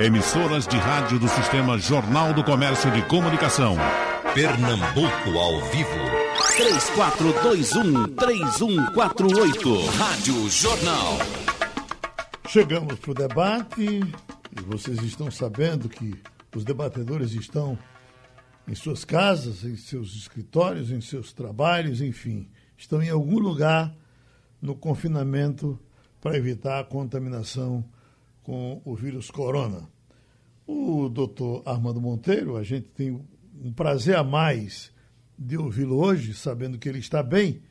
[0.00, 3.76] Emissoras de rádio do Sistema Jornal do Comércio de Comunicação.
[4.34, 5.90] Pernambuco ao vivo.
[8.16, 9.86] 3421-3148.
[9.96, 11.18] Rádio Jornal.
[12.48, 16.20] Chegamos para o debate e vocês estão sabendo que
[16.52, 17.78] os debatedores estão
[18.66, 23.94] em suas casas, em seus escritórios, em seus trabalhos, enfim, estão em algum lugar
[24.60, 25.78] no confinamento
[26.20, 27.84] para evitar a contaminação
[28.44, 29.88] com o vírus corona.
[30.66, 34.92] O doutor Armando Monteiro, a gente tem um prazer a mais
[35.36, 37.62] de ouvi-lo hoje, sabendo que ele está bem,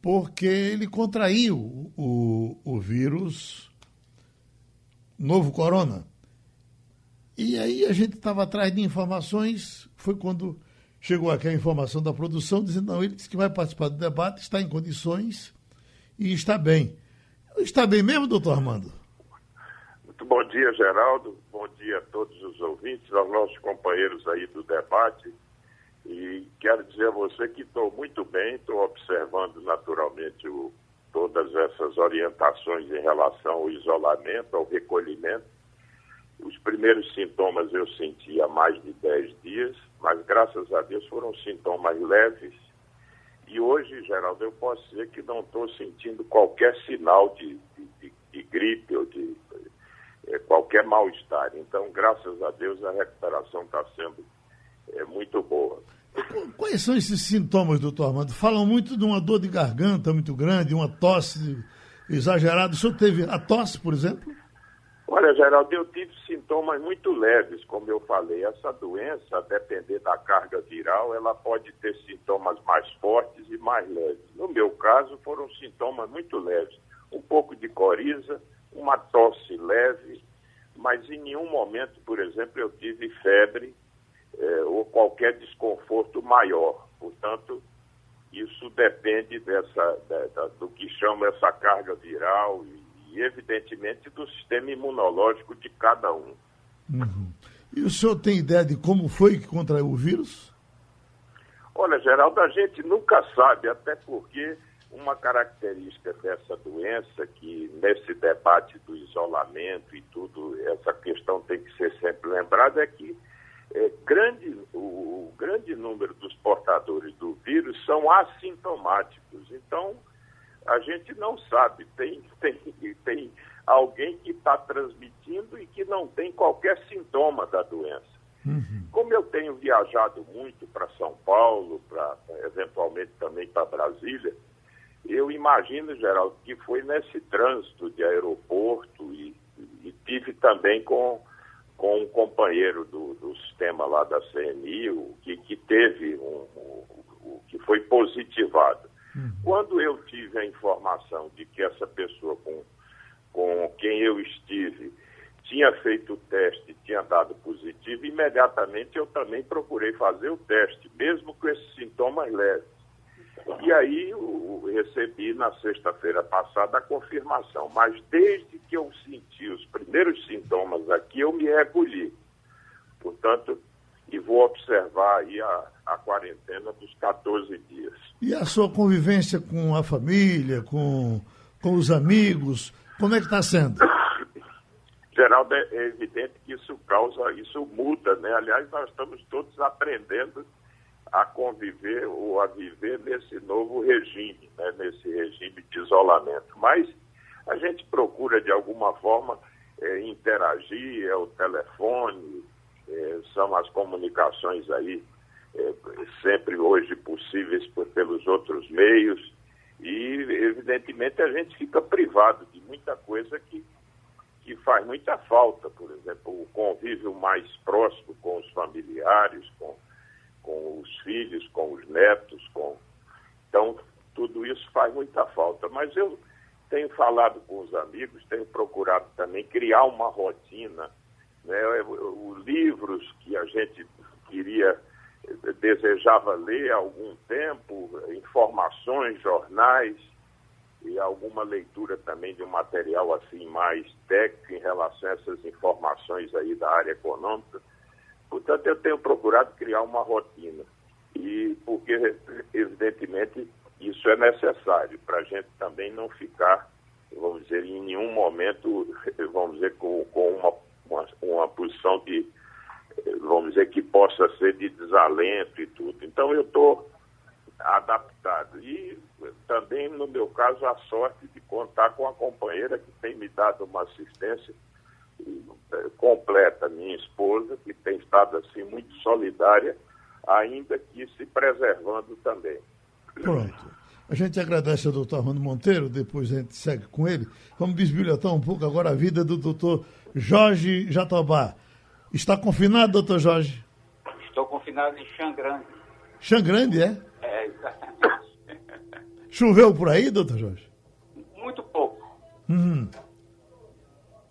[0.00, 3.70] porque ele contraiu o, o vírus
[5.18, 6.06] novo corona.
[7.36, 10.58] E aí a gente estava atrás de informações, foi quando
[11.00, 14.40] chegou aqui a informação da produção, dizendo, não, ele disse que vai participar do debate,
[14.40, 15.52] está em condições
[16.18, 16.96] e está bem.
[17.58, 18.92] Está bem mesmo, doutor Armando?
[20.18, 21.36] Muito bom dia, Geraldo.
[21.52, 25.30] Bom dia a todos os ouvintes, aos nossos companheiros aí do debate.
[26.06, 30.72] E quero dizer a você que estou muito bem, estou observando naturalmente o,
[31.12, 35.44] todas essas orientações em relação ao isolamento, ao recolhimento.
[36.40, 41.34] Os primeiros sintomas eu senti há mais de 10 dias, mas graças a Deus foram
[41.34, 42.54] sintomas leves.
[43.48, 47.60] E hoje, Geraldo, eu posso dizer que não estou sentindo qualquer sinal de,
[48.00, 49.36] de, de gripe ou de
[50.46, 51.52] qualquer mal-estar.
[51.54, 54.24] Então, graças a Deus, a recuperação está sendo
[54.92, 55.82] é, muito boa.
[56.56, 58.32] Quais são esses sintomas, doutor Armando?
[58.32, 61.62] Falam muito de uma dor de garganta muito grande, uma tosse
[62.08, 62.72] exagerada.
[62.72, 64.34] O senhor teve a tosse, por exemplo?
[65.08, 68.44] Olha, Geraldo, eu tive sintomas muito leves, como eu falei.
[68.44, 73.88] Essa doença, a depender da carga viral, ela pode ter sintomas mais fortes e mais
[73.88, 74.34] leves.
[74.34, 76.76] No meu caso, foram sintomas muito leves.
[77.12, 78.42] Um pouco de coriza,
[78.76, 80.22] uma tosse leve,
[80.76, 83.74] mas em nenhum momento, por exemplo, eu tive febre
[84.38, 86.86] eh, ou qualquer desconforto maior.
[87.00, 87.62] Portanto,
[88.32, 94.28] isso depende dessa, da, da, do que chama essa carga viral e, e, evidentemente, do
[94.28, 96.34] sistema imunológico de cada um.
[96.92, 97.32] Uhum.
[97.74, 100.54] E o senhor tem ideia de como foi que contraiu o vírus?
[101.74, 104.56] Olha, Geraldo, a gente nunca sabe, até porque
[104.90, 111.76] uma característica dessa doença, que nesse debate do isolamento e tudo, essa questão tem que
[111.76, 113.16] ser sempre lembrada, é que
[113.74, 119.50] é, grande, o, o, grande número dos portadores do vírus são assintomáticos.
[119.50, 119.96] Então,
[120.66, 121.84] a gente não sabe.
[121.96, 122.54] Tem, tem,
[123.04, 123.32] tem
[123.66, 128.16] alguém que está transmitindo e que não tem qualquer sintoma da doença.
[128.44, 128.86] Uhum.
[128.92, 134.34] Como eu tenho viajado muito para São Paulo, para eventualmente também para Brasília,
[135.08, 139.36] eu imagino, Geraldo, que foi nesse trânsito de aeroporto e,
[139.84, 141.20] e tive também com,
[141.76, 146.46] com um companheiro do, do sistema lá da CNI, o, que, que teve um,
[147.22, 148.88] um, que foi positivado.
[149.14, 149.32] Uhum.
[149.44, 152.62] Quando eu tive a informação de que essa pessoa com,
[153.32, 154.92] com quem eu estive
[155.44, 161.34] tinha feito o teste, tinha dado positivo, imediatamente eu também procurei fazer o teste, mesmo
[161.34, 162.76] com esses sintomas leves.
[163.62, 167.70] E aí eu recebi na sexta-feira passada a confirmação.
[167.74, 172.12] Mas desde que eu senti os primeiros sintomas aqui, eu me recolhi.
[173.00, 173.58] Portanto,
[174.10, 177.94] e vou observar aí a, a quarentena dos 14 dias.
[178.20, 181.20] E a sua convivência com a família, com,
[181.60, 183.78] com os amigos, como é que está sendo?
[185.14, 188.32] Geraldo, é evidente que isso causa, isso muda, né?
[188.34, 190.46] Aliás, nós estamos todos aprendendo
[191.12, 196.56] a conviver ou a viver nesse novo regime, né, nesse regime de isolamento.
[196.56, 196.88] Mas
[197.46, 199.38] a gente procura, de alguma forma,
[199.80, 202.44] é, interagir, é o telefone,
[202.88, 205.02] é, são as comunicações aí
[205.54, 205.74] é,
[206.22, 209.32] sempre hoje possíveis por, pelos outros meios
[209.80, 213.64] e, evidentemente, a gente fica privado de muita coisa que,
[214.42, 219.76] que faz muita falta, por exemplo, o convívio mais próximo com os familiares, com
[220.46, 222.76] com os filhos, com os netos, com.
[223.48, 223.76] Então,
[224.14, 225.68] tudo isso faz muita falta.
[225.68, 226.18] Mas eu
[226.70, 230.90] tenho falado com os amigos, tenho procurado também criar uma rotina,
[231.44, 231.82] né?
[231.82, 233.86] os livros que a gente
[234.28, 234.80] queria,
[235.60, 239.96] desejava ler há algum tempo, informações, jornais
[240.82, 246.32] e alguma leitura também de um material assim mais técnico em relação a essas informações
[246.34, 247.60] aí da área econômica
[248.36, 250.62] Portanto, eu tenho procurado criar uma rotina.
[251.14, 252.14] E porque,
[252.52, 253.48] evidentemente,
[253.80, 256.70] isso é necessário para a gente também não ficar,
[257.16, 258.94] vamos dizer, em nenhum momento,
[259.32, 260.52] vamos dizer, com, com uma,
[260.90, 262.26] uma, numa posição de,
[263.22, 266.04] vamos dizer, que possa ser de desalento e tudo.
[266.04, 266.90] Então eu estou
[267.58, 268.62] adaptado.
[268.62, 268.98] E
[269.48, 273.64] também, no meu caso, a sorte de contar com a companheira que tem me dado
[273.64, 274.54] uma assistência
[275.96, 279.76] completa, minha esposa, que tem estado assim muito solidária,
[280.26, 282.58] ainda que se preservando também.
[283.14, 283.76] Pronto.
[284.08, 287.26] A gente agradece ao doutor Armando Monteiro, depois a gente segue com ele.
[287.58, 289.84] Vamos bisbilhotar um pouco agora a vida do doutor
[290.14, 291.54] Jorge Jatobá.
[292.12, 293.64] Está confinado, doutor Jorge?
[294.28, 295.64] Estou confinado em Xangrande.
[296.20, 296.96] Xangrande, é?
[297.20, 297.96] É, exatamente.
[299.28, 300.70] Choveu por aí, doutor Jorge?
[301.36, 302.00] Muito pouco.
[302.48, 302.88] Uhum.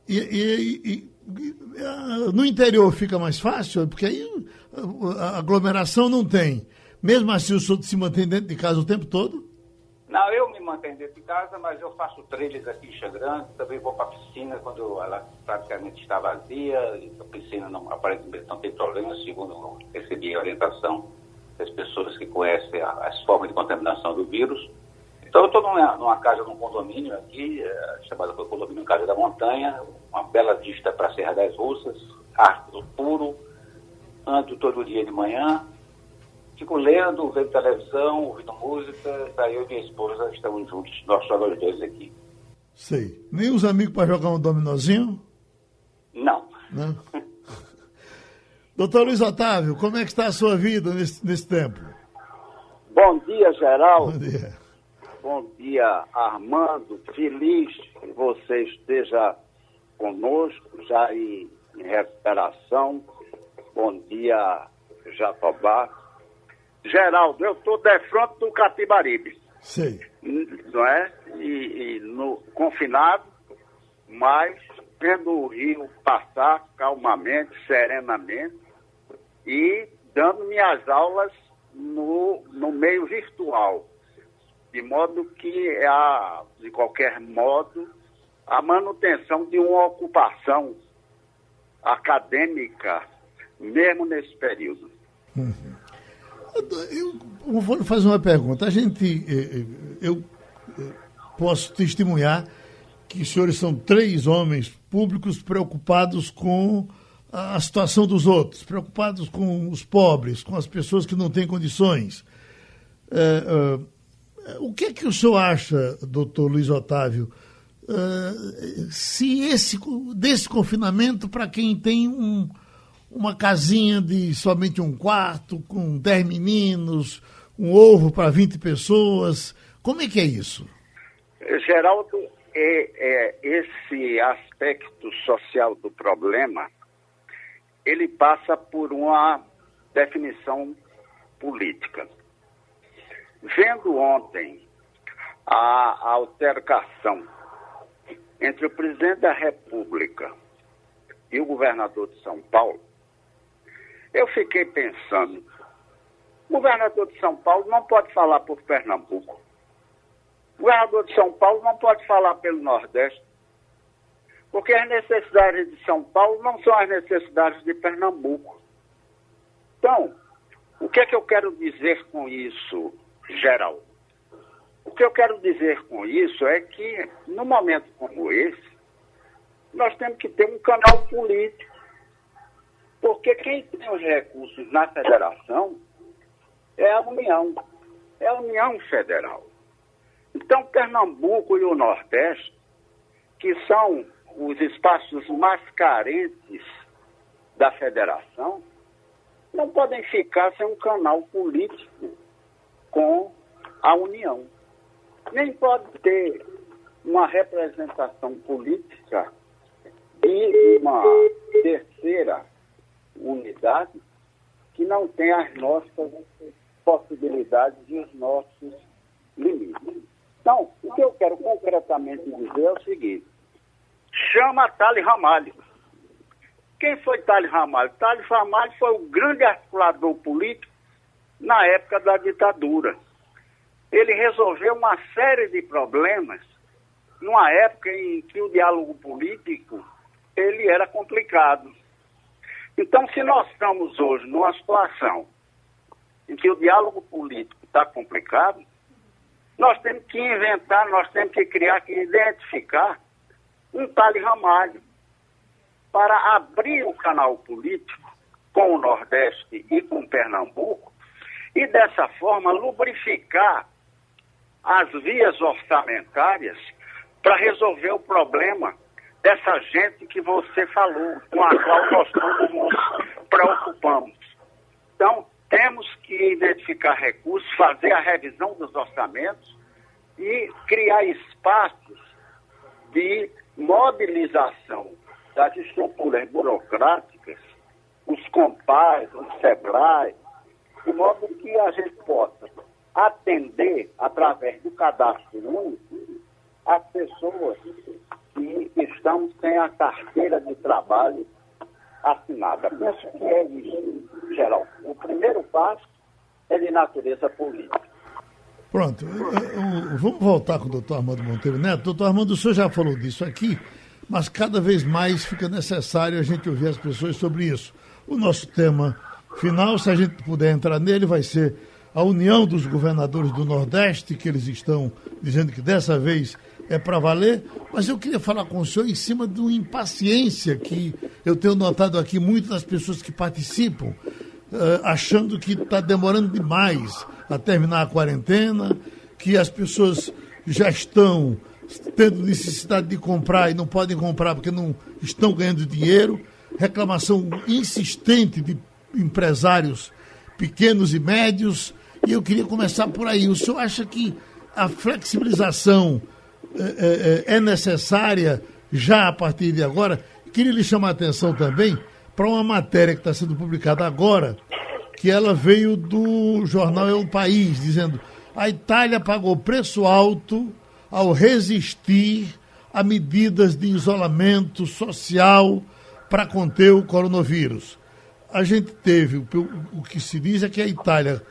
[0.07, 1.14] E, e, e,
[2.33, 4.45] no interior fica mais fácil, porque aí
[5.19, 6.67] a aglomeração não tem.
[7.01, 9.45] Mesmo assim, o senhor se mantém dentro de casa o tempo todo?
[10.07, 13.79] Não, eu me mantenho dentro de casa, mas eu faço trilhas aqui em Xangrande, também
[13.79, 16.79] vou para a piscina quando ela praticamente está vazia,
[17.19, 21.11] a piscina não, aparentemente não tem problema, segundo recebi a orientação
[21.57, 24.69] das pessoas que conhecem as formas de contaminação do vírus.
[25.35, 29.81] Então eu estou numa, numa, casa, num condomínio aqui, é, chamado Condomínio Casa da Montanha,
[30.09, 31.97] uma bela vista para a Serra das Russas,
[32.37, 32.65] ar
[32.95, 33.35] puro,
[34.25, 35.61] ando todo dia de manhã,
[36.57, 39.29] Fico lendo, vendo televisão, ouvindo música.
[39.35, 42.13] Daí eu e minha esposa estamos juntos, nós só nós dois aqui.
[42.73, 43.27] Sei.
[43.29, 45.21] Nem os amigos para jogar um dominozinho?
[46.13, 46.45] Não.
[46.71, 46.95] Não?
[48.73, 51.81] Doutor Luiz Otávio, como é que está a sua vida nesse, nesse tempo?
[52.91, 54.13] Bom dia, Geraldo.
[54.13, 54.64] Bom dia.
[55.25, 57.01] Bom dia, Armando.
[57.15, 59.35] Feliz que você esteja
[59.97, 61.49] conosco, já em,
[61.83, 63.03] recuperação.
[63.73, 64.67] Bom dia,
[65.17, 65.89] Jatobá.
[66.85, 69.35] Geraldo, eu estou de frente do Catibaribe.
[69.61, 69.99] Sei.
[70.21, 71.11] Não é?
[71.39, 73.23] E, e no, confinado,
[74.07, 74.55] mas
[75.01, 78.59] vendo o rio passar calmamente, serenamente
[79.43, 81.33] e dando minhas aulas
[81.73, 83.89] no, no meio virtual.
[84.75, 87.87] De modo que, a, de qualquer modo,
[88.45, 90.75] a manutenção de uma ocupação
[91.81, 93.03] acadêmica,
[93.57, 94.91] mesmo nesse período.
[95.33, 95.53] Uhum.
[96.91, 98.65] Eu vou fazer uma pergunta.
[98.65, 99.65] A gente, eh, eh,
[100.01, 100.21] eu
[100.77, 100.91] eh,
[101.37, 102.45] posso testemunhar
[103.07, 106.85] que os senhores são três homens públicos preocupados com
[107.31, 112.25] a situação dos outros, preocupados com os pobres, com as pessoas que não têm condições.
[114.59, 117.31] O que é que o senhor acha, doutor Luiz Otávio,
[118.91, 119.77] se esse
[120.15, 122.49] desse confinamento para quem tem um
[123.15, 127.23] uma casinha de somente um quarto, com 10 meninos,
[127.57, 129.55] um ovo para 20 pessoas.
[129.81, 130.67] Como é que é isso?
[131.65, 132.17] Geraldo,
[132.53, 136.69] é, é, esse aspecto social do problema,
[137.85, 139.41] ele passa por uma
[139.93, 140.75] definição
[141.39, 142.07] política.
[143.45, 144.67] Vendo ontem
[145.45, 147.27] a altercação
[148.41, 150.33] entre o presidente da República
[151.31, 152.79] e o governador de São Paulo,
[154.15, 155.43] eu fiquei pensando,
[156.49, 159.39] o governador de São Paulo não pode falar por Pernambuco.
[160.57, 163.23] O governador de São Paulo não pode falar pelo Nordeste.
[164.51, 168.59] Porque as necessidades de São Paulo não são as necessidades de Pernambuco.
[169.77, 170.15] Então,
[170.79, 172.93] o que é que eu quero dizer com isso,
[173.29, 173.79] geral?
[174.83, 178.75] O que eu quero dizer com isso é que, num momento como esse,
[179.73, 181.75] nós temos que ter um canal político
[183.05, 185.79] porque quem tem os recursos na federação
[186.75, 187.53] é a União,
[188.19, 189.45] é a União Federal.
[190.33, 192.57] Então, Pernambuco e o Nordeste,
[193.39, 194.03] que são
[194.35, 196.65] os espaços mais carentes
[197.57, 198.63] da federação,
[199.53, 202.09] não podem ficar sem um canal político
[202.95, 203.29] com
[203.83, 204.45] a União.
[205.33, 206.43] Nem pode ter
[207.03, 209.31] uma representação política
[210.21, 211.03] de uma
[211.61, 212.45] terceira
[213.17, 214.01] unidade
[214.73, 216.11] que não tem as nossas
[216.85, 218.73] possibilidades e os nossos
[219.37, 220.03] limites.
[220.39, 223.27] Então, o que eu quero concretamente dizer é o seguinte:
[224.31, 225.53] chama Tali Ramalho.
[226.79, 227.91] Quem foi Tali Ramalho?
[227.99, 230.74] Tali Ramalho foi o grande articulador político
[231.45, 232.97] na época da ditadura.
[233.91, 236.41] Ele resolveu uma série de problemas
[237.21, 239.85] numa época em que o diálogo político
[240.35, 241.71] ele era complicado.
[242.77, 245.27] Então, se nós estamos hoje numa situação
[246.27, 248.61] em que o diálogo político está complicado,
[249.57, 252.99] nós temos que inventar, nós temos que criar, que identificar
[253.73, 254.81] um tal ramalho
[255.91, 258.13] para abrir o canal político
[258.51, 260.91] com o Nordeste e com Pernambuco
[261.55, 263.67] e dessa forma lubrificar
[264.63, 266.57] as vias orçamentárias
[267.21, 268.75] para resolver o problema
[269.23, 272.75] dessa gente que você falou, com a qual nós todos nos
[273.29, 274.15] preocupamos.
[274.95, 279.57] Então, temos que identificar recursos, fazer a revisão dos orçamentos
[280.17, 281.99] e criar espaços
[282.91, 284.91] de mobilização
[285.33, 287.39] das estruturas burocráticas,
[288.07, 290.13] os compais, o SEBRAE,
[290.85, 292.49] de modo que a gente possa
[292.93, 296.21] atender, através do cadastro único,
[296.65, 297.57] as pessoas
[298.33, 301.25] que estão sem a carteira de trabalho
[302.03, 302.69] assinada.
[302.69, 304.65] Penso que é isso, geral.
[304.83, 305.87] O primeiro passo
[306.49, 307.81] é de natureza política.
[308.71, 311.83] Pronto, vamos voltar com o doutor Armando Monteiro Neto.
[311.83, 313.57] Doutor Armando, o senhor já falou disso aqui,
[314.09, 317.73] mas cada vez mais fica necessário a gente ouvir as pessoas sobre isso.
[318.07, 318.97] O nosso tema
[319.37, 321.55] final, se a gente puder entrar nele, vai ser
[321.93, 326.37] a união dos governadores do Nordeste, que eles estão dizendo que dessa vez
[326.69, 330.55] é para valer, mas eu queria falar com o senhor em cima de uma impaciência
[330.55, 333.87] que eu tenho notado aqui muito das pessoas que participam,
[334.51, 338.75] uh, achando que está demorando demais a terminar a quarentena,
[339.17, 340.11] que as pessoas
[340.45, 341.37] já estão
[341.95, 346.19] tendo necessidade de comprar e não podem comprar porque não estão ganhando dinheiro,
[346.57, 348.57] reclamação insistente de
[348.97, 349.91] empresários
[350.37, 351.73] pequenos e médios,
[352.05, 353.27] e eu queria começar por aí.
[353.27, 354.13] O senhor acha que
[354.55, 356.01] a flexibilização
[356.57, 360.03] é, é, é necessária já a partir de agora?
[360.31, 361.77] Queria lhe chamar a atenção também
[362.15, 364.37] para uma matéria que está sendo publicada agora,
[364.97, 367.99] que ela veio do jornal É o País, dizendo
[368.35, 370.51] a Itália pagou preço alto
[370.91, 372.27] ao resistir
[372.73, 375.63] a medidas de isolamento social
[376.09, 377.77] para conter o coronavírus.
[378.35, 381.23] A gente teve, o, que se diz é que a Itália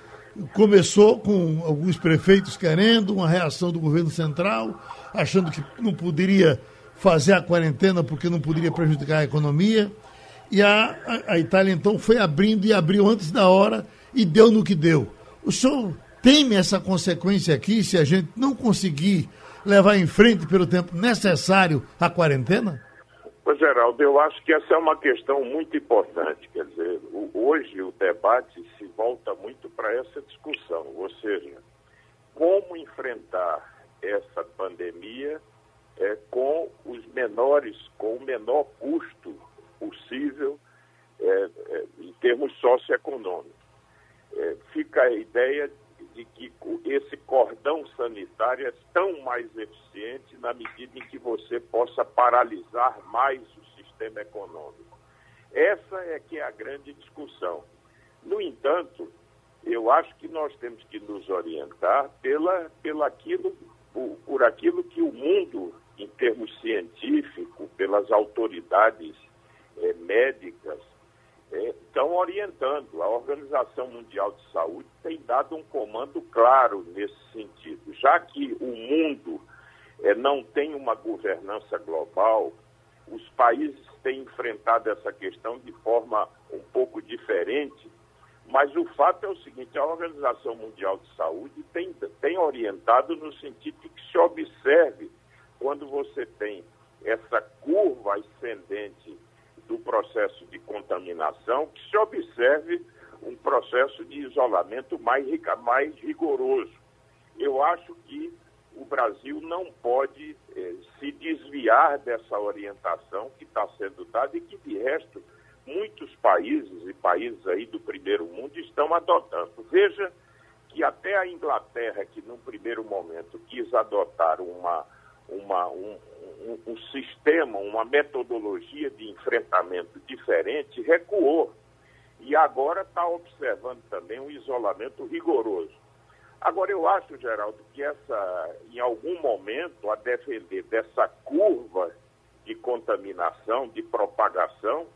[0.55, 4.83] começou com alguns prefeitos querendo uma reação do governo central,
[5.13, 6.59] achando que não poderia
[6.97, 9.93] fazer a quarentena porque não poderia prejudicar a economia.
[10.51, 10.97] E a,
[11.29, 15.13] a Itália então foi abrindo e abriu antes da hora e deu no que deu.
[15.45, 19.29] O senhor teme essa consequência aqui se a gente não conseguir
[19.63, 22.81] levar em frente pelo tempo necessário a quarentena?
[23.45, 26.49] Pois, Geraldo, eu acho que essa é uma questão muito importante.
[26.49, 26.99] Quer dizer,
[27.35, 31.63] hoje o debate se volta muito para essa discussão, ou seja,
[32.35, 35.41] como enfrentar essa pandemia
[35.99, 39.39] é, com os menores, com o menor custo
[39.79, 40.59] possível
[41.21, 43.53] é, é, em termos socioeconômicos.
[44.37, 45.71] É, fica a ideia
[46.15, 46.53] de que
[46.85, 53.43] esse cordão sanitário é tão mais eficiente na medida em que você possa paralisar mais
[53.57, 54.99] o sistema econômico.
[55.53, 57.65] Essa é que é a grande discussão.
[58.23, 59.13] No entanto,
[59.65, 63.57] eu acho que nós temos que nos orientar pela, pela aquilo,
[63.93, 69.15] por, por aquilo que o mundo, em termos científicos, pelas autoridades
[69.79, 70.81] é, médicas,
[71.57, 73.03] estão orientando.
[73.03, 77.93] A Organização Mundial de Saúde tem dado um comando claro nesse sentido.
[77.95, 79.41] Já que o mundo
[80.03, 82.53] é, não tem uma governança global,
[83.09, 87.91] os países têm enfrentado essa questão de forma um pouco diferente,
[88.47, 93.33] mas o fato é o seguinte: a Organização Mundial de Saúde tem, tem orientado no
[93.35, 95.11] sentido de que se observe
[95.59, 96.65] quando você tem
[97.05, 99.19] essa curva ascendente
[99.67, 102.85] do processo de contaminação, que se observe
[103.23, 105.27] um processo de isolamento mais,
[105.63, 106.73] mais rigoroso.
[107.39, 108.33] Eu acho que
[108.77, 114.57] o Brasil não pode eh, se desviar dessa orientação que está sendo dada e que,
[114.59, 115.23] de resto,
[115.67, 119.65] muitos países e países aí do primeiro mundo estão adotando.
[119.71, 120.13] Veja
[120.69, 124.85] que até a Inglaterra, que num primeiro momento quis adotar uma,
[125.29, 125.99] uma, um,
[126.41, 131.53] um, um sistema, uma metodologia de enfrentamento diferente, recuou.
[132.21, 135.73] E agora está observando também um isolamento rigoroso.
[136.41, 141.91] Agora, eu acho, Geraldo, que essa, em algum momento, a defender dessa curva
[142.45, 144.87] de contaminação, de propagação,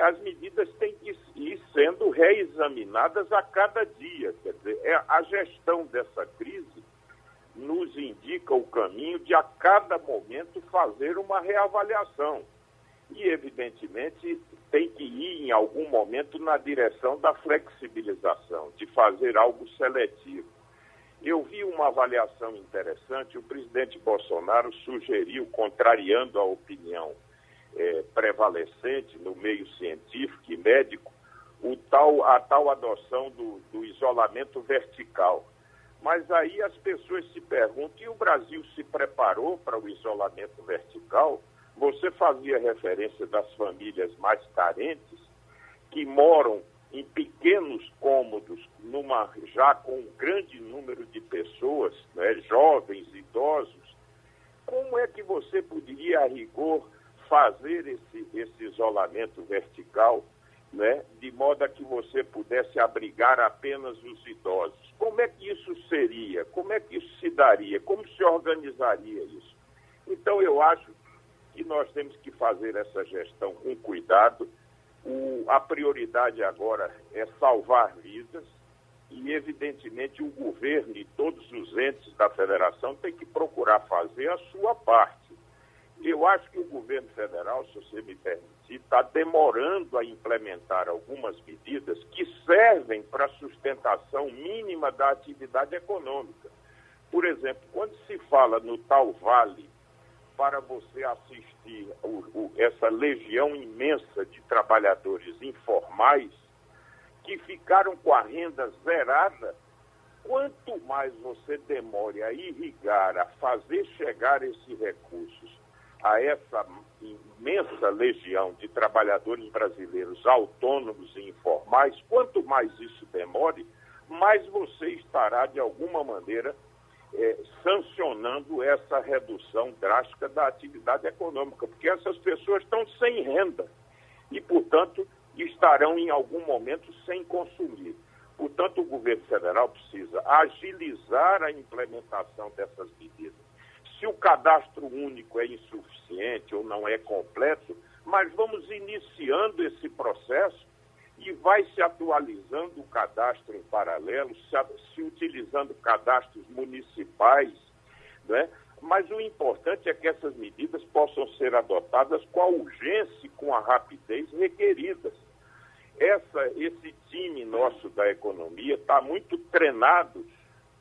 [0.00, 4.34] as medidas têm que ir sendo reexaminadas a cada dia.
[4.42, 6.75] Quer dizer, é a gestão dessa crise
[7.56, 12.42] nos indica o caminho de a cada momento fazer uma reavaliação.
[13.10, 19.66] E, evidentemente, tem que ir em algum momento na direção da flexibilização, de fazer algo
[19.70, 20.48] seletivo.
[21.22, 27.12] Eu vi uma avaliação interessante, o presidente Bolsonaro sugeriu, contrariando a opinião
[27.74, 31.12] é, prevalecente no meio científico e médico
[31.62, 35.46] o tal, a tal adoção do, do isolamento vertical.
[36.02, 41.42] Mas aí as pessoas se perguntam, e o Brasil se preparou para o isolamento vertical?
[41.76, 45.18] Você fazia referência das famílias mais carentes,
[45.90, 46.62] que moram
[46.92, 53.96] em pequenos cômodos, numa, já com um grande número de pessoas, né, jovens, idosos.
[54.64, 56.88] Como é que você poderia, a rigor,
[57.28, 60.24] fazer esse, esse isolamento vertical,
[60.72, 64.94] né, de modo que você pudesse abrigar apenas os idosos?
[64.98, 66.44] Como é que isso seria?
[66.46, 67.80] Como é que isso se daria?
[67.80, 69.56] Como se organizaria isso?
[70.06, 70.90] Então, eu acho
[71.54, 74.48] que nós temos que fazer essa gestão com cuidado.
[75.04, 78.44] O, a prioridade agora é salvar vidas
[79.10, 84.38] e, evidentemente, o governo e todos os entes da federação têm que procurar fazer a
[84.50, 85.34] sua parte.
[86.02, 88.14] Eu acho que o governo federal, se você me
[88.66, 95.74] permitir, está demorando a implementar algumas medidas que servem para a sustentação mínima da atividade
[95.74, 96.50] econômica.
[97.10, 99.68] Por exemplo, quando se fala no tal vale
[100.36, 106.30] para você assistir o, o, essa legião imensa de trabalhadores informais
[107.24, 109.54] que ficaram com a renda zerada,
[110.22, 115.58] quanto mais você demore a irrigar, a fazer chegar esses recursos
[116.02, 116.64] a essa
[117.00, 123.66] imensa legião de trabalhadores brasileiros autônomos e informais, quanto mais isso demore,
[124.08, 126.54] mais você estará, de alguma maneira,
[127.14, 133.66] é, sancionando essa redução drástica da atividade econômica, porque essas pessoas estão sem renda
[134.30, 137.94] e, portanto, estarão em algum momento sem consumir.
[138.36, 143.45] Portanto, o governo federal precisa agilizar a implementação dessas medidas.
[143.98, 150.66] Se o cadastro único é insuficiente ou não é completo, mas vamos iniciando esse processo
[151.18, 157.52] e vai se atualizando o cadastro em paralelo, se, se utilizando cadastros municipais,
[158.28, 158.48] né?
[158.80, 163.54] mas o importante é que essas medidas possam ser adotadas com a urgência e com
[163.54, 165.14] a rapidez requeridas.
[165.98, 170.26] Essa, esse time nosso da economia está muito treinado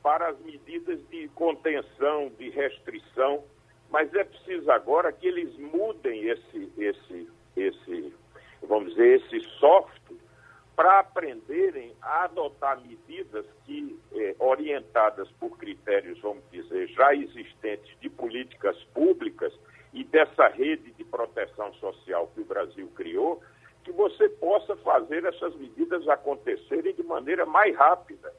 [0.05, 3.43] para as medidas de contenção, de restrição,
[3.89, 8.13] mas é preciso agora que eles mudem esse, esse, esse
[8.61, 10.19] vamos dizer, esse software
[10.75, 18.07] para aprenderem a adotar medidas que, eh, orientadas por critérios, vamos dizer, já existentes de
[18.07, 19.51] políticas públicas
[19.91, 23.41] e dessa rede de proteção social que o Brasil criou,
[23.83, 28.31] que você possa fazer essas medidas acontecerem de maneira mais rápida.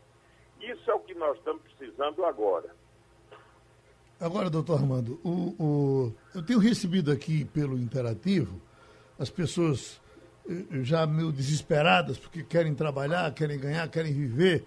[0.60, 2.74] Isso é o que nós estamos precisando agora.
[4.18, 8.60] Agora, doutor Armando, o, o, eu tenho recebido aqui pelo Interativo
[9.18, 10.00] as pessoas
[10.82, 14.64] já meio desesperadas, porque querem trabalhar, querem ganhar, querem viver,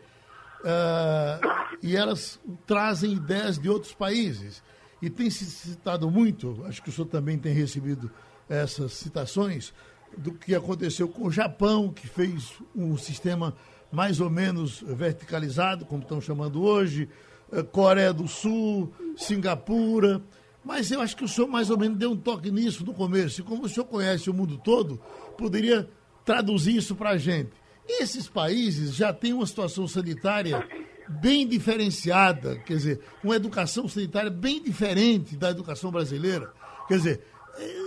[0.62, 4.62] uh, e elas trazem ideias de outros países.
[5.02, 8.12] E tem se citado muito, acho que o senhor também tem recebido
[8.49, 9.73] essas citações,
[10.17, 13.56] do que aconteceu com o Japão, que fez um sistema
[13.91, 17.10] mais ou menos verticalizado, como estão chamando hoje,
[17.52, 20.21] uh, Coreia do Sul, Singapura.
[20.63, 23.41] Mas eu acho que o senhor mais ou menos deu um toque nisso no começo.
[23.41, 24.99] E como o senhor conhece o mundo todo,
[25.38, 25.89] poderia
[26.23, 27.52] traduzir isso para a gente.
[27.88, 30.67] Esses países já têm uma situação sanitária
[31.08, 36.54] bem diferenciada, quer dizer, uma educação sanitária bem diferente da educação brasileira.
[36.88, 37.21] Quer dizer,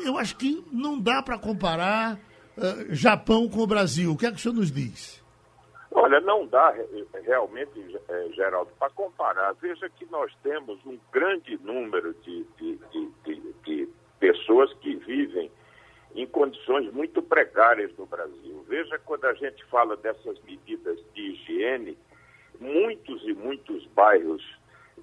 [0.04, 2.18] eu acho que não dá para comparar
[2.56, 4.12] uh, Japão com o Brasil.
[4.12, 5.21] O que é que o senhor nos diz?
[6.02, 6.74] Olha, não dá
[7.22, 9.52] realmente, é, Geraldo, para comparar.
[9.52, 12.76] Veja que nós temos um grande número de, de,
[13.24, 13.88] de, de
[14.18, 15.48] pessoas que vivem
[16.16, 18.64] em condições muito precárias no Brasil.
[18.66, 21.96] Veja quando a gente fala dessas medidas de higiene,
[22.58, 24.42] muitos e muitos bairros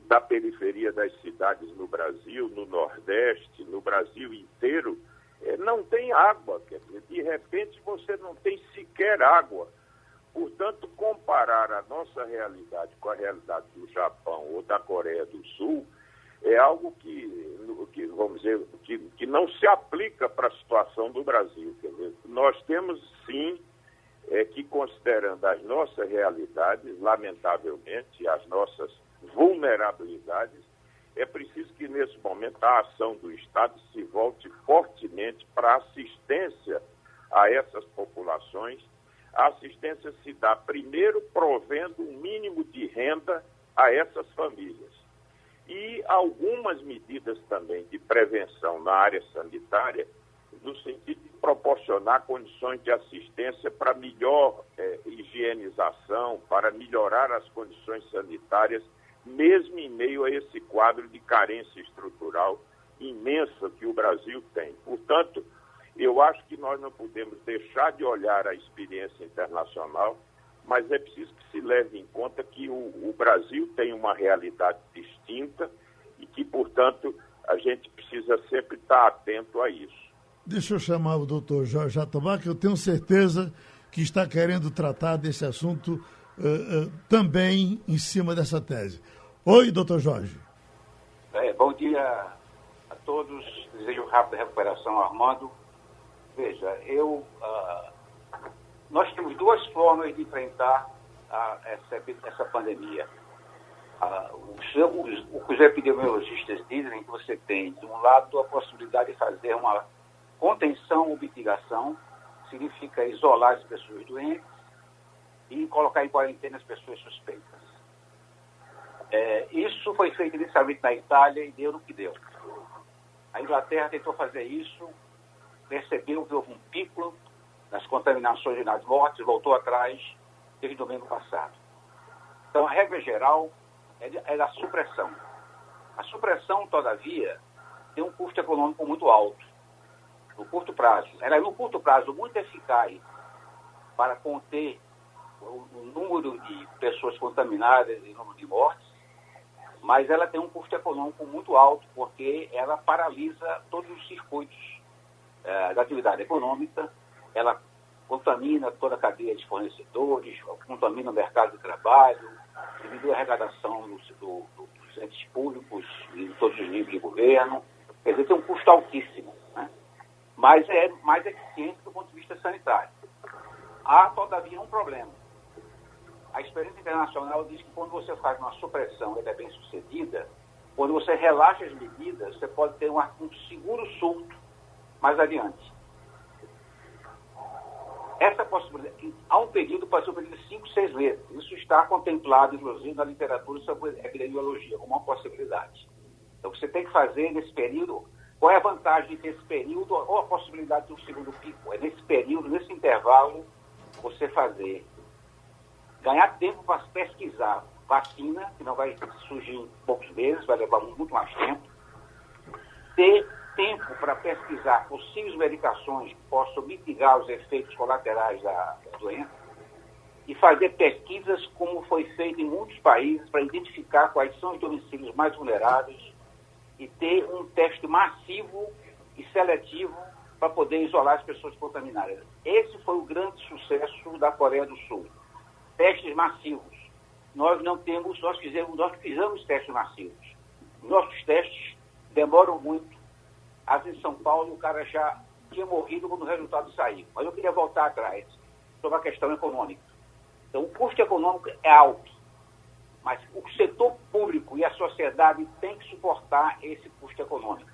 [0.09, 4.99] da periferia das cidades no Brasil, no Nordeste, no Brasil inteiro,
[5.43, 6.61] eh, não tem água.
[6.69, 9.69] Dizer, de repente você não tem sequer água.
[10.33, 15.85] Portanto, comparar a nossa realidade com a realidade do Japão ou da Coreia do Sul
[16.41, 21.23] é algo que, que vamos dizer, que, que não se aplica para a situação do
[21.23, 21.75] Brasil.
[22.25, 23.59] Nós temos sim
[24.29, 28.91] é, que, considerando as nossas realidades, lamentavelmente, as nossas
[29.33, 30.63] vulnerabilidades,
[31.15, 36.81] é preciso que nesse momento a ação do Estado se volte fortemente para a assistência
[37.31, 38.81] a essas populações.
[39.33, 43.43] A assistência se dá primeiro provendo um mínimo de renda
[43.75, 44.91] a essas famílias
[45.67, 50.07] e algumas medidas também de prevenção na área sanitária
[50.63, 58.03] no sentido de proporcionar condições de assistência para melhor é, higienização, para melhorar as condições
[58.09, 58.83] sanitárias,
[59.25, 62.59] mesmo em meio a esse quadro de carência estrutural
[62.99, 64.73] imensa que o Brasil tem.
[64.83, 65.45] Portanto,
[65.99, 70.17] eu acho que nós não podemos deixar de olhar a experiência internacional,
[70.65, 74.79] mas é preciso que se leve em conta que o, o Brasil tem uma realidade
[74.93, 75.69] distinta
[76.17, 77.13] e que, portanto,
[77.47, 80.09] a gente precisa sempre estar atento a isso.
[80.45, 83.53] Deixa eu chamar o doutor Jorge Atobá, que eu tenho certeza
[83.91, 85.93] que está querendo tratar desse assunto
[86.37, 89.01] uh, uh, também em cima dessa tese.
[89.45, 90.39] Oi, doutor Jorge.
[91.33, 92.01] É, bom dia
[92.89, 93.43] a todos.
[93.73, 95.51] Desejo rápida recuperação, Armando.
[96.39, 98.39] Veja, eu, uh,
[98.89, 100.89] nós temos duas formas de enfrentar
[101.65, 103.05] essa, essa pandemia.
[104.55, 108.45] Os, os, o que os epidemiologistas dizem é que você tem, de um lado, a
[108.45, 109.83] possibilidade de fazer uma
[110.39, 111.97] Contenção ou mitigação
[112.49, 114.45] significa isolar as pessoas doentes
[115.49, 117.43] e colocar em quarentena as pessoas suspeitas.
[119.11, 122.13] É, isso foi feito inicialmente na Itália e deu no que deu.
[123.33, 124.89] A Inglaterra tentou fazer isso,
[125.69, 127.15] percebeu que houve um pico
[127.71, 130.01] nas contaminações e nas mortes, voltou atrás
[130.59, 131.53] desde domingo passado.
[132.49, 133.49] Então, a regra geral
[134.01, 135.09] é, de, é da supressão.
[135.95, 137.39] A supressão, todavia,
[137.93, 139.45] tem um custo econômico muito alto
[140.37, 141.09] no curto prazo.
[141.21, 142.99] Ela é, no curto prazo, muito eficaz
[143.95, 144.79] para conter
[145.41, 148.87] o, o número de pessoas contaminadas e número de mortes,
[149.81, 154.78] mas ela tem um custo econômico muito alto, porque ela paralisa todos os circuitos
[155.43, 156.91] é, da atividade econômica,
[157.33, 157.61] ela
[158.07, 162.29] contamina toda a cadeia de fornecedores, contamina o mercado de trabalho,
[162.81, 167.63] diminui a arrecadação do, do, dos entes públicos em todos os níveis de governo.
[168.03, 169.39] Quer dizer, tem um custo altíssimo
[170.39, 172.89] mas é mais eficiente do ponto de vista sanitário.
[173.83, 175.11] Há, todavia, um problema.
[176.33, 180.29] A experiência internacional diz que quando você faz uma supressão e ela é bem sucedida,
[180.77, 184.33] quando você relaxa as medidas, você pode ter um, um seguro surto
[185.01, 185.73] mais adiante.
[188.19, 191.25] Essa possibilidade, há um período para de 5, 6 meses.
[191.31, 195.87] Isso está contemplado, inclusive, na literatura sobre epidemiologia, como uma possibilidade.
[196.37, 198.05] Então, você tem que fazer nesse período
[198.39, 201.73] qual é a vantagem desse período ou a possibilidade de um segundo pico?
[201.73, 203.45] É nesse período, nesse intervalo,
[204.01, 204.85] você fazer,
[206.01, 208.95] ganhar tempo para pesquisar vacina, que não vai
[209.27, 211.61] surgir em poucos meses, vai levar muito mais tempo,
[212.95, 219.29] ter tempo para pesquisar possíveis medicações que possam mitigar os efeitos colaterais da, doença
[220.27, 225.15] e fazer pesquisas como foi feito em muitos países para identificar quais são os domicílios
[225.15, 226.13] mais vulneráveis
[226.77, 228.67] e ter um teste massivo
[229.17, 229.97] e seletivo
[230.39, 232.19] para poder isolar as pessoas contaminadas.
[232.45, 235.05] Esse foi o grande sucesso da Coreia do Sul.
[235.77, 236.77] Testes massivos.
[237.35, 240.35] Nós não temos, nós fizemos, nós fizemos testes massivos.
[240.83, 241.75] Nossos testes
[242.11, 242.98] demoram muito.
[243.69, 247.05] As em São Paulo, o cara já tinha morrido quando o resultado saiu.
[247.13, 248.25] Mas eu queria voltar atrás
[248.81, 249.81] sobre a questão econômica.
[250.49, 252.11] Então, o custo econômico é alto.
[253.03, 257.69] Mas o setor público e a sociedade têm que suportar esse custo econômico.